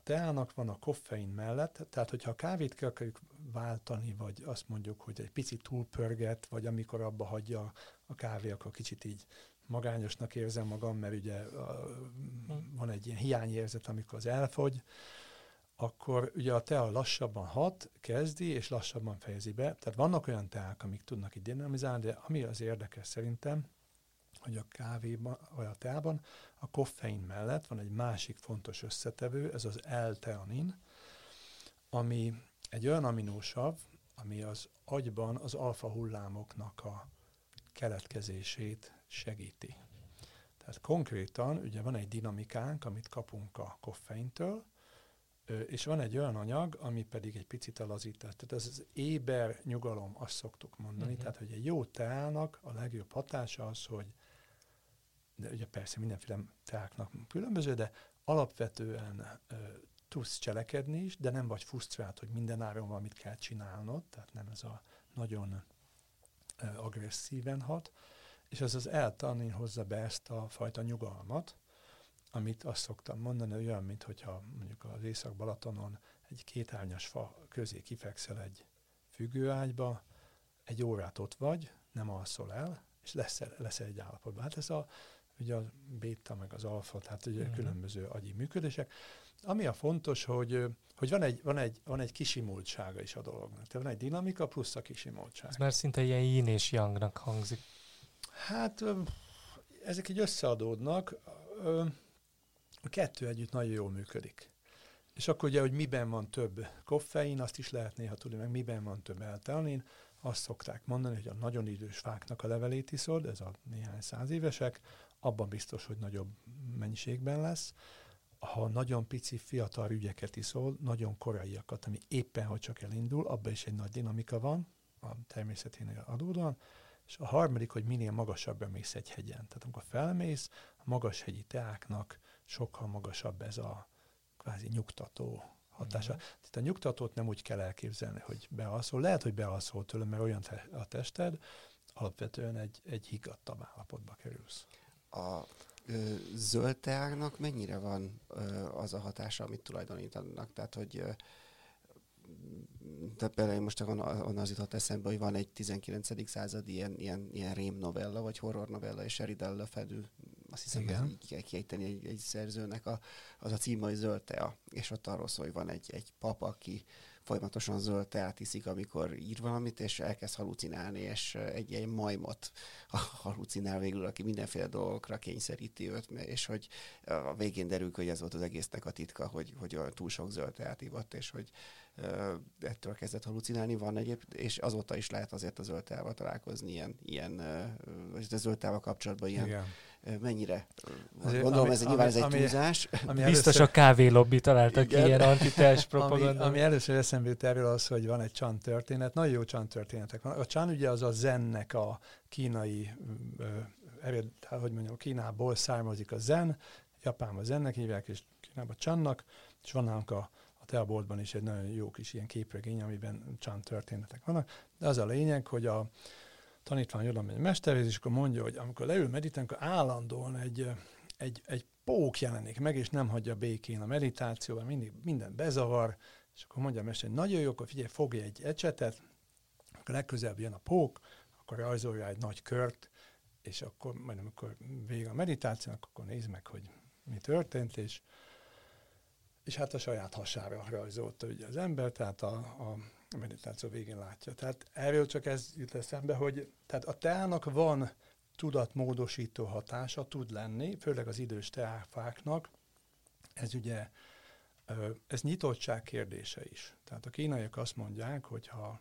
[0.07, 3.21] teának van a koffein mellett, tehát hogyha a kávét ki akarjuk
[3.53, 7.73] váltani, vagy azt mondjuk, hogy egy picit túlpörget, vagy amikor abba hagyja
[8.07, 9.27] a kávé, akkor kicsit így
[9.67, 11.45] magányosnak érzem magam, mert ugye
[12.77, 14.83] van egy ilyen hiányérzet, amikor az elfogy,
[15.77, 19.63] akkor ugye a tea lassabban hat, kezdi, és lassabban fejezi be.
[19.75, 23.67] Tehát vannak olyan teák, amik tudnak így dinamizálni, de ami az érdekes szerintem,
[24.39, 26.21] hogy a kávéban, vagy a teában
[26.59, 29.81] a koffein mellett van egy másik fontos összetevő, ez az
[30.11, 30.81] L-teanin,
[31.91, 32.35] ami
[32.71, 33.79] egy olyan aminósav,
[34.15, 37.09] ami az agyban az alfa hullámoknak a
[37.73, 39.77] keletkezését segíti.
[40.59, 44.65] Tehát konkrétan ugye van egy dinamikánk, amit kapunk a koffeintől,
[45.67, 48.37] és van egy olyan anyag, ami pedig egy picit alazítás.
[48.37, 51.11] Tehát ez az éber nyugalom, azt szoktuk mondani.
[51.11, 51.19] Uh-huh.
[51.19, 54.07] Tehát, hogy egy jó teának a legjobb hatása az, hogy
[55.37, 57.93] de ugye persze mindenféle teáknak különböző, de
[58.25, 59.55] alapvetően ö,
[60.09, 64.49] tudsz cselekedni is, de nem vagy frusztrált, hogy minden áron valamit kell csinálnod, tehát nem
[64.49, 64.83] ez a
[65.15, 65.63] nagyon
[66.57, 67.93] ö, agresszíven hat,
[68.49, 71.57] és ez az eltanin hozza be ezt a fajta nyugalmat,
[72.31, 78.41] amit azt szoktam mondani, olyan, mint hogyha mondjuk az Észak-Balatonon egy kétárnyas fa közé kifekszel
[78.41, 78.67] egy
[79.09, 80.03] függőágyba,
[80.65, 84.43] egy órát ott vagy, nem alszol el, és lesz, lesz egy állapotban.
[84.43, 84.89] Hát ez a,
[85.39, 85.65] ugye a
[85.99, 87.55] béta meg az alfa, tehát ugye uh-huh.
[87.55, 88.93] különböző agyi működések.
[89.43, 90.65] Ami a fontos, hogy,
[90.97, 93.67] hogy van, egy, van, egy, van egy kisimultsága is a dolognak.
[93.67, 95.51] Tehát van egy dinamika plusz a kisimultság.
[95.51, 97.59] Ez már szinte ilyen yin és yangnak hangzik.
[98.31, 98.85] Hát
[99.85, 101.15] ezek így összeadódnak
[102.83, 104.51] a kettő együtt nagyon jól működik.
[105.15, 108.85] És akkor ugye, hogy miben van több koffein, azt is lehet néha tudni, meg miben
[108.85, 109.85] van több eltelnin,
[110.21, 114.31] azt szokták mondani, hogy a nagyon idős fáknak a levelét iszod, ez a néhány száz
[114.31, 114.81] évesek,
[115.27, 116.29] abban biztos, hogy nagyobb
[116.79, 117.75] mennyiségben lesz.
[118.39, 123.67] Ha nagyon pici, fiatal ügyeket iszol, nagyon koraiakat, ami éppen, hogy csak elindul, abban is
[123.67, 124.69] egy nagy dinamika van,
[125.01, 126.57] a természeténél adódóan,
[127.07, 129.47] és a harmadik, hogy minél magasabbra mész egy hegyen.
[129.47, 133.89] Tehát amikor felmész, a magas hegyi teáknak sokkal magasabb ez a
[134.37, 136.15] kvázi nyugtató hatása.
[136.15, 136.17] Mm.
[136.17, 139.01] Tehát a nyugtatót nem úgy kell elképzelni, hogy bealszol.
[139.01, 141.39] Lehet, hogy bealszol tőle, mert olyan te, a tested,
[141.95, 144.67] alapvetően egy, egy higgadtabb állapotba kerülsz.
[145.11, 145.41] A
[145.87, 150.53] ö, zöld teáknak mennyire van ö, az a hatása, amit tulajdonítanak?
[150.53, 151.11] Tehát, hogy ö,
[153.17, 156.29] tehát például most onnan az jutott eszembe, hogy van egy 19.
[156.29, 160.09] századi ilyen, ilyen, ilyen rém novella, vagy horror novella, és Sheridan Lefedő
[160.51, 161.07] azt hiszem, Igen.
[161.07, 163.01] így kell kiejteni egy, egy szerzőnek, a,
[163.39, 166.43] az a cím, hogy Zöld tea, és ott arról szól, hogy van egy, egy pap,
[166.43, 166.85] aki
[167.27, 172.53] folyamatosan zöld teát iszik, amikor ír valamit, és elkezd halucinálni, és egy, egy majmot
[173.23, 176.69] halucinál végül, aki mindenféle dolgokra kényszeríti őt, és hogy
[177.05, 180.53] a végén derül, hogy ez volt az egésznek a titka, hogy, hogy túl sok zöld
[180.53, 181.51] teát ivott, és hogy
[182.61, 185.83] ettől kezdett halucinálni, van egyéb, és azóta is lehet azért a zöld
[186.15, 187.37] találkozni ilyen, ilyen
[188.13, 189.65] vagy a zöld kapcsolatban ilyen Igen
[190.21, 190.67] mennyire,
[191.23, 192.89] Azért, gondolom ami, ez egy, nyilván ez egy ami, túlzás.
[193.07, 196.45] Ami Biztos először, a kávélobbi találtak ki ilyen antitás propaganda.
[196.45, 199.69] Ami, ami először eszembe jut erről az, hogy van egy csan történet, nagyon jó csan
[199.69, 200.39] történetek van.
[200.39, 201.99] A csan ugye az a zennek a
[202.29, 202.91] kínai,
[204.03, 206.57] ered, hogy mondjam, Kínából származik a zen,
[207.03, 209.25] Japánban zennek hívják, és Kínában csannak,
[209.65, 213.61] és van nálunk a, a teaboltban is egy nagyon jó kis ilyen képregény, amiben csan
[213.61, 214.65] történetek vannak.
[214.79, 215.91] De az a lényeg, hogy a,
[216.67, 220.71] tanítvány oda megy mesterhez, és akkor mondja, hogy amikor leül meditálni, akkor állandóan egy,
[221.17, 225.97] egy, egy pók jelenik meg, és nem hagyja békén a meditációban, mindig minden bezavar,
[226.35, 229.03] és akkor mondja a mester, hogy nagyon jó, akkor figyelj, fogja egy ecsetet,
[229.73, 231.01] akkor legközelebb jön a pók,
[231.37, 232.91] akkor rajzolja egy nagy kört,
[233.43, 234.57] és akkor majd amikor
[234.87, 236.71] vége a meditációnak, akkor nézd meg, hogy
[237.05, 238.03] mi történt, és,
[239.45, 242.77] és hát a saját hasára rajzolta ugye az ember, tehát a, a
[243.11, 244.33] a meditáció végén látja.
[244.33, 247.91] Tehát erről csak ez jut eszembe, hogy tehát a teának van
[248.37, 252.51] tudatmódosító hatása, tud lenni, főleg az idős teáfáknak.
[253.35, 253.91] Ez ugye,
[255.07, 256.75] ez nyitottság kérdése is.
[256.85, 258.81] Tehát a kínaiak azt mondják, hogy ha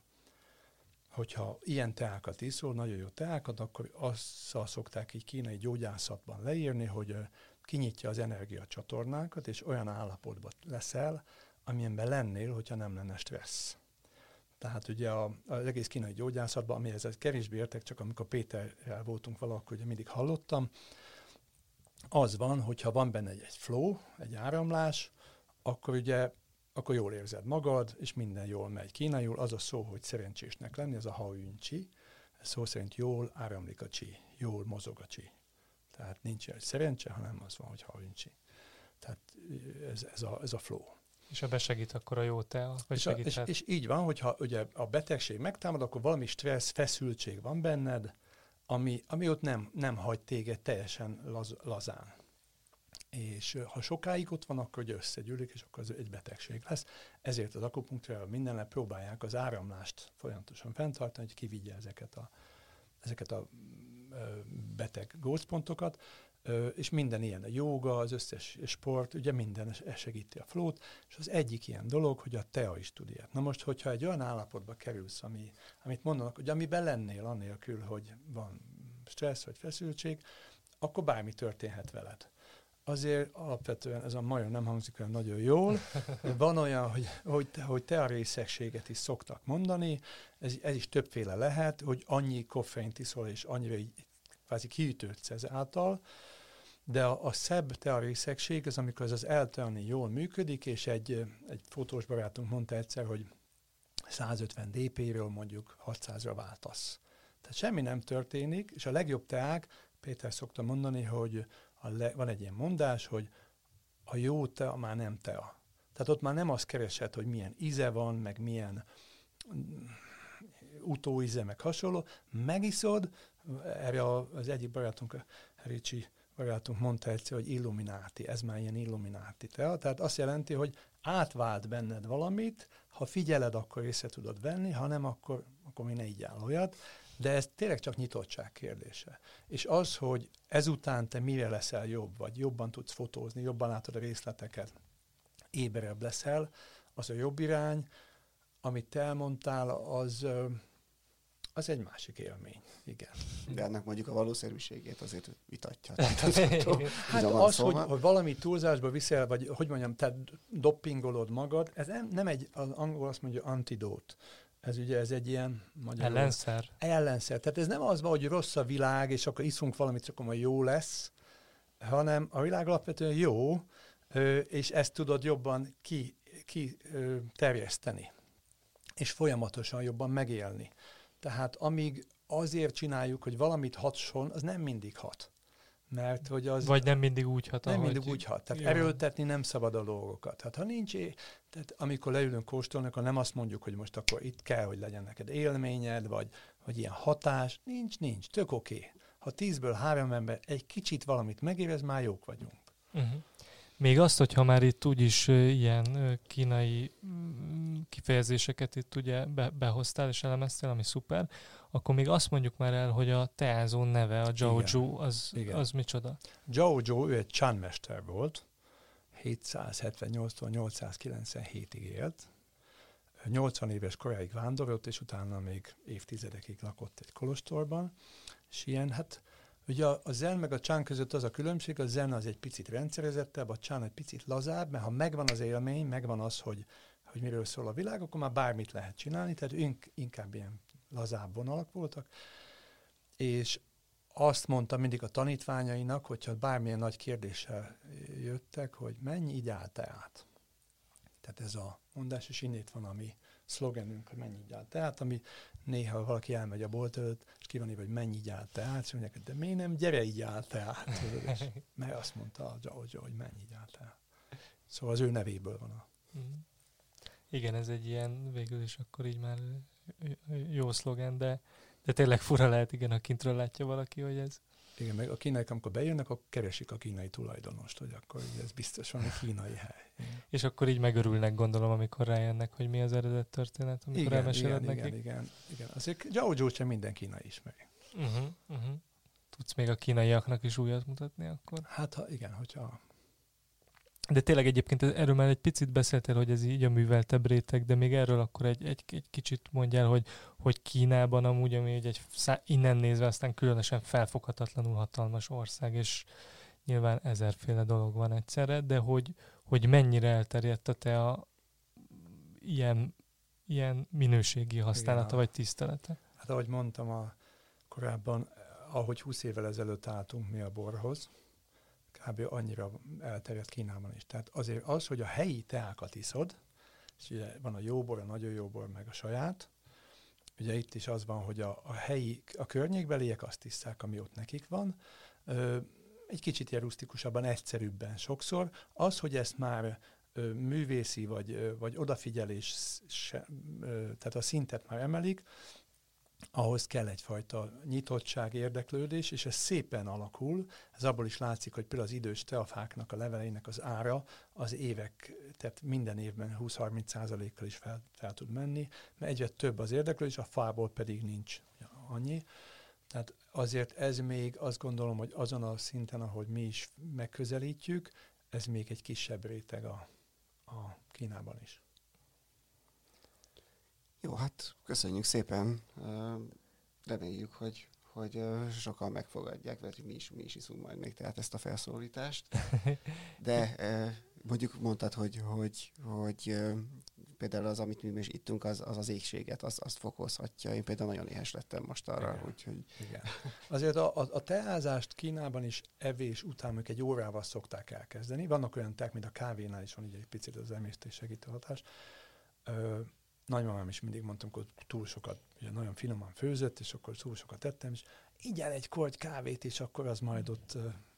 [1.16, 4.24] hogyha ilyen teákat iszol, nagyon jó teákat, akkor azt
[4.66, 7.16] szokták így kínai gyógyászatban leírni, hogy
[7.62, 11.24] kinyitja az energiacsatornákat, és olyan állapotban leszel,
[11.64, 13.78] amilyenben lennél, hogyha nem lenne stressz.
[14.66, 19.78] Tehát ugye a, az egész kínai gyógyászatban, amihez kevésbé értek, csak amikor Péterrel voltunk valakor,
[19.78, 20.70] ugye mindig hallottam,
[22.10, 25.12] az van, hogyha van benne egy, egy flow, egy áramlás,
[25.62, 26.32] akkor ugye
[26.74, 28.92] akkor jól érzed magad, és minden jól megy.
[28.92, 31.90] Kínaiul az a szó, hogy szerencsésnek lenni, ez a haüncsi,
[32.42, 35.32] ez szó szerint jól áramlik a csi, jól mozog a csi.
[35.92, 38.32] Tehát nincs egy szerencse, hanem az van, hogy haüncsi.
[39.00, 39.20] Tehát
[39.92, 40.95] ez, ez, a, ez a flow.
[41.36, 44.36] És a besegít akkor a jó te, vagy és, a, és, és így van, hogyha
[44.40, 48.14] ugye a betegség megtámad, akkor valami stressz, feszültség van benned,
[48.66, 52.14] ami, ami ott nem, nem hagy téged teljesen laz, lazán.
[53.10, 56.86] És ha sokáig ott van, akkor ugye összegyűlik, és akkor az egy betegség lesz.
[57.22, 62.30] Ezért az akupunktúrával mindennel próbálják az áramlást folyamatosan fenntartani, hogy kivigye ezeket a,
[63.00, 63.48] ezeket a
[64.76, 66.02] beteg gócpontokat,
[66.76, 71.30] és minden ilyen, a joga, az összes sport, ugye minden segíti a flót, és az
[71.30, 73.34] egyik ilyen dolog, hogy a tea is tud ilyet.
[73.34, 75.52] Na most, hogyha egy olyan állapotba kerülsz, ami,
[75.84, 78.60] amit mondanak, hogy amiben lennél anélkül, hogy van
[79.06, 80.20] stressz vagy feszültség,
[80.80, 82.30] akkor bármi történhet veled.
[82.84, 85.80] Azért alapvetően ez a majom nem hangzik olyan nagyon jól.
[86.38, 90.00] Van olyan, hogy, hogy, hogy te a részegséget is szoktak mondani,
[90.40, 94.06] ez, ez is többféle lehet, hogy annyi koffeint iszol, és annyira így
[94.48, 96.02] kvázi kiütődsz ezáltal,
[96.86, 101.62] de a, a szebb tearészegség az, amikor ez az eltelni jól működik, és egy, egy
[101.64, 103.28] fotós barátunk mondta egyszer, hogy
[104.08, 107.00] 150 dp-ről mondjuk 600-ra váltasz.
[107.42, 109.68] Tehát semmi nem történik, és a legjobb teák,
[110.00, 113.30] Péter szokta mondani, hogy a le, van egy ilyen mondás, hogy
[114.04, 115.60] a jó tea már nem tea.
[115.94, 118.86] Tehát ott már nem azt keresed, hogy milyen íze van, meg milyen
[119.54, 119.86] mm,
[120.82, 122.06] utóíze, meg hasonló.
[122.30, 123.10] Megiszod,
[123.64, 125.26] erre az egyik barátunk,
[125.56, 129.78] Ricsi barátunk mondta egyszer, hogy illumináti, ez már ilyen illumináti tea.
[129.78, 135.06] Tehát azt jelenti, hogy átvált benned valamit, ha figyeled, akkor észre tudod venni, ha nem,
[135.06, 136.76] akkor, akkor még ne így áll olyat.
[137.18, 139.20] De ez tényleg csak nyitottság kérdése.
[139.48, 144.00] És az, hogy ezután te mire leszel jobb, vagy jobban tudsz fotózni, jobban látod a
[144.00, 144.74] részleteket,
[145.50, 146.50] éberebb leszel,
[146.94, 147.88] az a jobb irány.
[148.62, 150.28] Amit te elmondtál, az,
[151.58, 153.10] az egy másik élmény, igen.
[153.54, 155.94] De ennek mondjuk a valószerűségét azért vitatja.
[157.12, 157.74] hát az, szóval.
[157.74, 160.16] hogy, hogy valami túlzásba viszel, vagy hogy mondjam, te
[160.50, 164.16] doppingolod magad, ez nem, nem egy, az angol azt mondja antidót.
[164.62, 165.64] Ez ugye ez egy ilyen...
[165.74, 166.66] Magyarul, ellenszer.
[166.78, 167.40] Ellenszer.
[167.40, 170.40] Tehát ez nem az van, hogy rossz a világ, és akkor iszunk valamit, csak majd
[170.40, 171.12] jó lesz,
[171.80, 173.62] hanem a világ alapvetően jó,
[174.48, 176.78] és ezt tudod jobban ki, ki
[177.36, 178.12] terjeszteni,
[178.96, 180.70] és folyamatosan jobban megélni.
[181.26, 185.32] Tehát amíg azért csináljuk, hogy valamit hatson, az nem mindig hat.
[185.90, 186.66] Mert hogy az...
[186.66, 188.44] Vagy nem mindig úgy hat, Nem mindig úgy hat.
[188.44, 188.70] Tehát jó.
[188.70, 190.42] erőltetni nem szabad a dolgokat.
[190.42, 190.92] Hát ha nincs,
[191.50, 195.04] tehát amikor leülünk kóstolni, akkor nem azt mondjuk, hogy most akkor itt kell, hogy legyen
[195.04, 196.30] neked élményed, vagy,
[196.66, 197.60] vagy ilyen hatás.
[197.64, 198.28] Nincs, nincs.
[198.28, 198.76] Tök oké.
[198.76, 198.92] Okay.
[199.20, 202.62] Ha tízből három ember egy kicsit valamit megérez, már jók vagyunk.
[202.94, 203.24] Uh-huh.
[203.78, 210.24] Még azt, hogyha már itt úgyis ilyen kínai mm, kifejezéseket itt ugye be, behoztál és
[210.24, 211.30] elemeztél, ami szuper,
[211.72, 215.56] akkor még azt mondjuk már el, hogy a teázó neve, a Zhao Zhu, az, Igen.
[215.56, 216.18] az micsoda?
[216.52, 218.46] Zhao Zhu, ő egy csánmester volt,
[219.24, 222.30] 778-tól 897-ig élt,
[223.26, 227.94] 80 éves koráig vándorolt, és utána még évtizedekig lakott egy kolostorban,
[228.50, 229.22] és ilyen, hát
[229.68, 232.38] Ugye a, a zen meg a csán között az a különbség, a zen az egy
[232.38, 236.66] picit rendszerezettebb, a csán egy picit lazább, mert ha megvan az élmény, megvan az, hogy,
[237.04, 241.34] hogy miről szól a világ, akkor már bármit lehet csinálni, tehát ink, inkább ilyen lazább
[241.34, 242.08] vonalak voltak.
[243.18, 243.60] És
[244.14, 247.78] azt mondta mindig a tanítványainak, hogyha bármilyen nagy kérdéssel
[248.22, 250.26] jöttek, hogy mennyi így állt át.
[251.22, 255.02] Tehát ez a mondás, és innét van a mi szlogenünk, hogy mennyi így állt át,
[255.02, 255.22] ami
[255.66, 258.84] néha valaki elmegy a bolt előtt, és ki van írva, hogy mennyi így állt át,
[258.84, 260.90] és mondják, de miért nem, gyere így állt át.
[261.76, 263.98] mert azt mondta a George, hogy mennyi így állt át.
[264.66, 265.88] Szóval az ő nevéből van a...
[266.18, 266.38] Mm.
[267.30, 269.38] Igen, ez egy ilyen, végül is akkor így már
[270.50, 271.42] jó szlogen, de,
[271.84, 274.42] de tényleg fura lehet, igen, ha kintről látja valaki, hogy ez...
[274.78, 279.02] Igen, meg a kínaiak, amikor bejönnek, akkor keresik a kínai tulajdonost, hogy akkor ez biztosan
[279.02, 279.92] egy kínai hely.
[279.98, 280.24] Igen.
[280.30, 284.64] És akkor így megörülnek, gondolom, amikor rájönnek, hogy mi az eredet történet, amikor igen, elmeséled
[284.64, 284.86] igen, nekik.
[284.86, 285.68] Igen, igen, igen.
[285.74, 287.68] Azért Zhao sem minden kínai ismeri.
[287.94, 288.76] Uh-huh, uh-huh.
[289.30, 291.60] Tudsz még a kínaiaknak is újat mutatni akkor?
[291.64, 292.80] Hát ha, igen, hogyha
[294.10, 297.76] de tényleg egyébként erről már egy picit beszéltél, hogy ez így a műveltebb réteg, de
[297.76, 300.08] még erről akkor egy, egy, egy kicsit mondjál, hogy,
[300.40, 302.02] hogy Kínában amúgy, ami egy,
[302.46, 306.06] innen nézve aztán különösen felfoghatatlanul hatalmas ország, és
[306.66, 311.28] nyilván ezerféle dolog van egyszerre, de hogy, hogy mennyire elterjedt a tea
[312.40, 312.96] ilyen,
[313.46, 315.18] ilyen minőségi használata Igen.
[315.18, 315.98] vagy tisztelete?
[316.16, 317.14] Hát ahogy mondtam a
[317.68, 318.30] korábban,
[318.72, 321.10] ahogy 20 évvel ezelőtt álltunk mi a borhoz,
[322.06, 322.22] kb.
[322.30, 324.06] annyira elterjedt Kínában is.
[324.06, 326.36] Tehát azért az, hogy a helyi teákat iszod,
[327.00, 329.50] és ugye van a jó bor, a nagyon jó bor, meg a saját,
[330.40, 334.16] ugye itt is az van, hogy a, a helyi, a környékbeliek azt isszák, ami ott
[334.16, 334.76] nekik van,
[335.26, 335.58] ö,
[336.08, 336.72] egy kicsit ilyen
[337.24, 338.50] egyszerűbben sokszor.
[338.74, 339.80] Az, hogy ezt már
[340.14, 342.56] ö, művészi vagy, ö, vagy odafigyelés,
[342.88, 343.26] se,
[343.62, 345.24] ö, tehát a szintet már emelik,
[346.32, 350.46] ahhoz kell egyfajta nyitottság, érdeklődés, és ez szépen alakul.
[350.72, 354.04] Ez abból is látszik, hogy például az idős teafáknak a leveleinek az ára
[354.34, 359.60] az évek, tehát minden évben 20-30 százalékkal is fel, fel tud menni, mert egyre több
[359.60, 361.42] az érdeklődés, a fából pedig nincs
[361.88, 362.24] annyi.
[362.88, 367.90] Tehát azért ez még azt gondolom, hogy azon a szinten, ahogy mi is megközelítjük,
[368.30, 369.88] ez még egy kisebb réteg a,
[370.46, 371.65] a Kínában is.
[374.06, 375.60] Jó, hát köszönjük szépen.
[376.84, 381.34] Reméljük, hogy, hogy sokan megfogadják, mert mi is, mi is iszunk majd még tehát ezt
[381.34, 382.28] a felszólítást.
[383.24, 383.56] De
[384.22, 386.36] mondjuk mondtad, hogy, hogy, hogy
[387.18, 390.54] például az, amit mi is ittunk, az az, az égséget, az, azt fokozhatja.
[390.54, 392.26] Én például nagyon éhes lettem most arra, Igen.
[392.26, 392.66] úgyhogy...
[392.80, 393.02] Igen.
[393.50, 398.28] Azért a, a, a teázást Kínában is evés után még egy órával szokták elkezdeni.
[398.28, 401.64] Vannak olyan teák, mint a kávénál is van így egy picit az emésztés segítő hatás.
[402.44, 402.80] Ö,
[403.26, 407.40] nagymamám is mindig mondtam, hogy túl sokat, ugye nagyon finoman főzött, és akkor túl sokat
[407.40, 407.84] tettem, és
[408.22, 410.58] így el egy korty kávét, és akkor az majd ott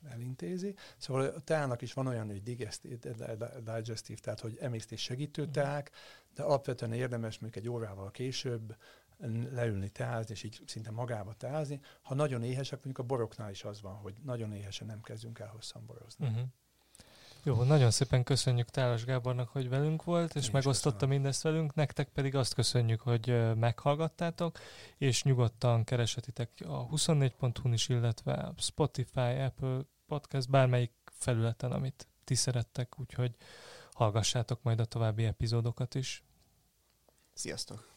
[0.10, 0.76] elintézi.
[0.98, 3.16] Szóval a teának is van olyan, hogy digestive,
[4.22, 5.52] tehát hogy emésztés segítő mhm.
[5.52, 5.92] teák,
[6.36, 8.76] de alapvetően érdemes még egy órával később
[9.52, 11.80] leülni teázni, és így szinte magába teázni.
[12.02, 15.48] Ha nagyon éhesek, mondjuk a boroknál is az van, hogy nagyon éhesen nem kezdünk el
[15.48, 16.28] hosszan borozni.
[16.28, 16.48] Uh-huh.
[17.48, 21.16] Jó, nagyon szépen köszönjük Tálas Gábornak, hogy velünk volt, és Én megosztotta köszönöm.
[21.16, 21.74] mindezt velünk.
[21.74, 24.60] Nektek pedig azt köszönjük, hogy meghallgattátok,
[24.98, 32.36] és nyugodtan keresetitek a 24.hu-n is, illetve a Spotify, Apple Podcast, bármelyik felületen, amit ti
[32.36, 33.36] szerettek, úgyhogy
[33.92, 36.24] hallgassátok majd a további epizódokat is.
[37.34, 37.97] Sziasztok!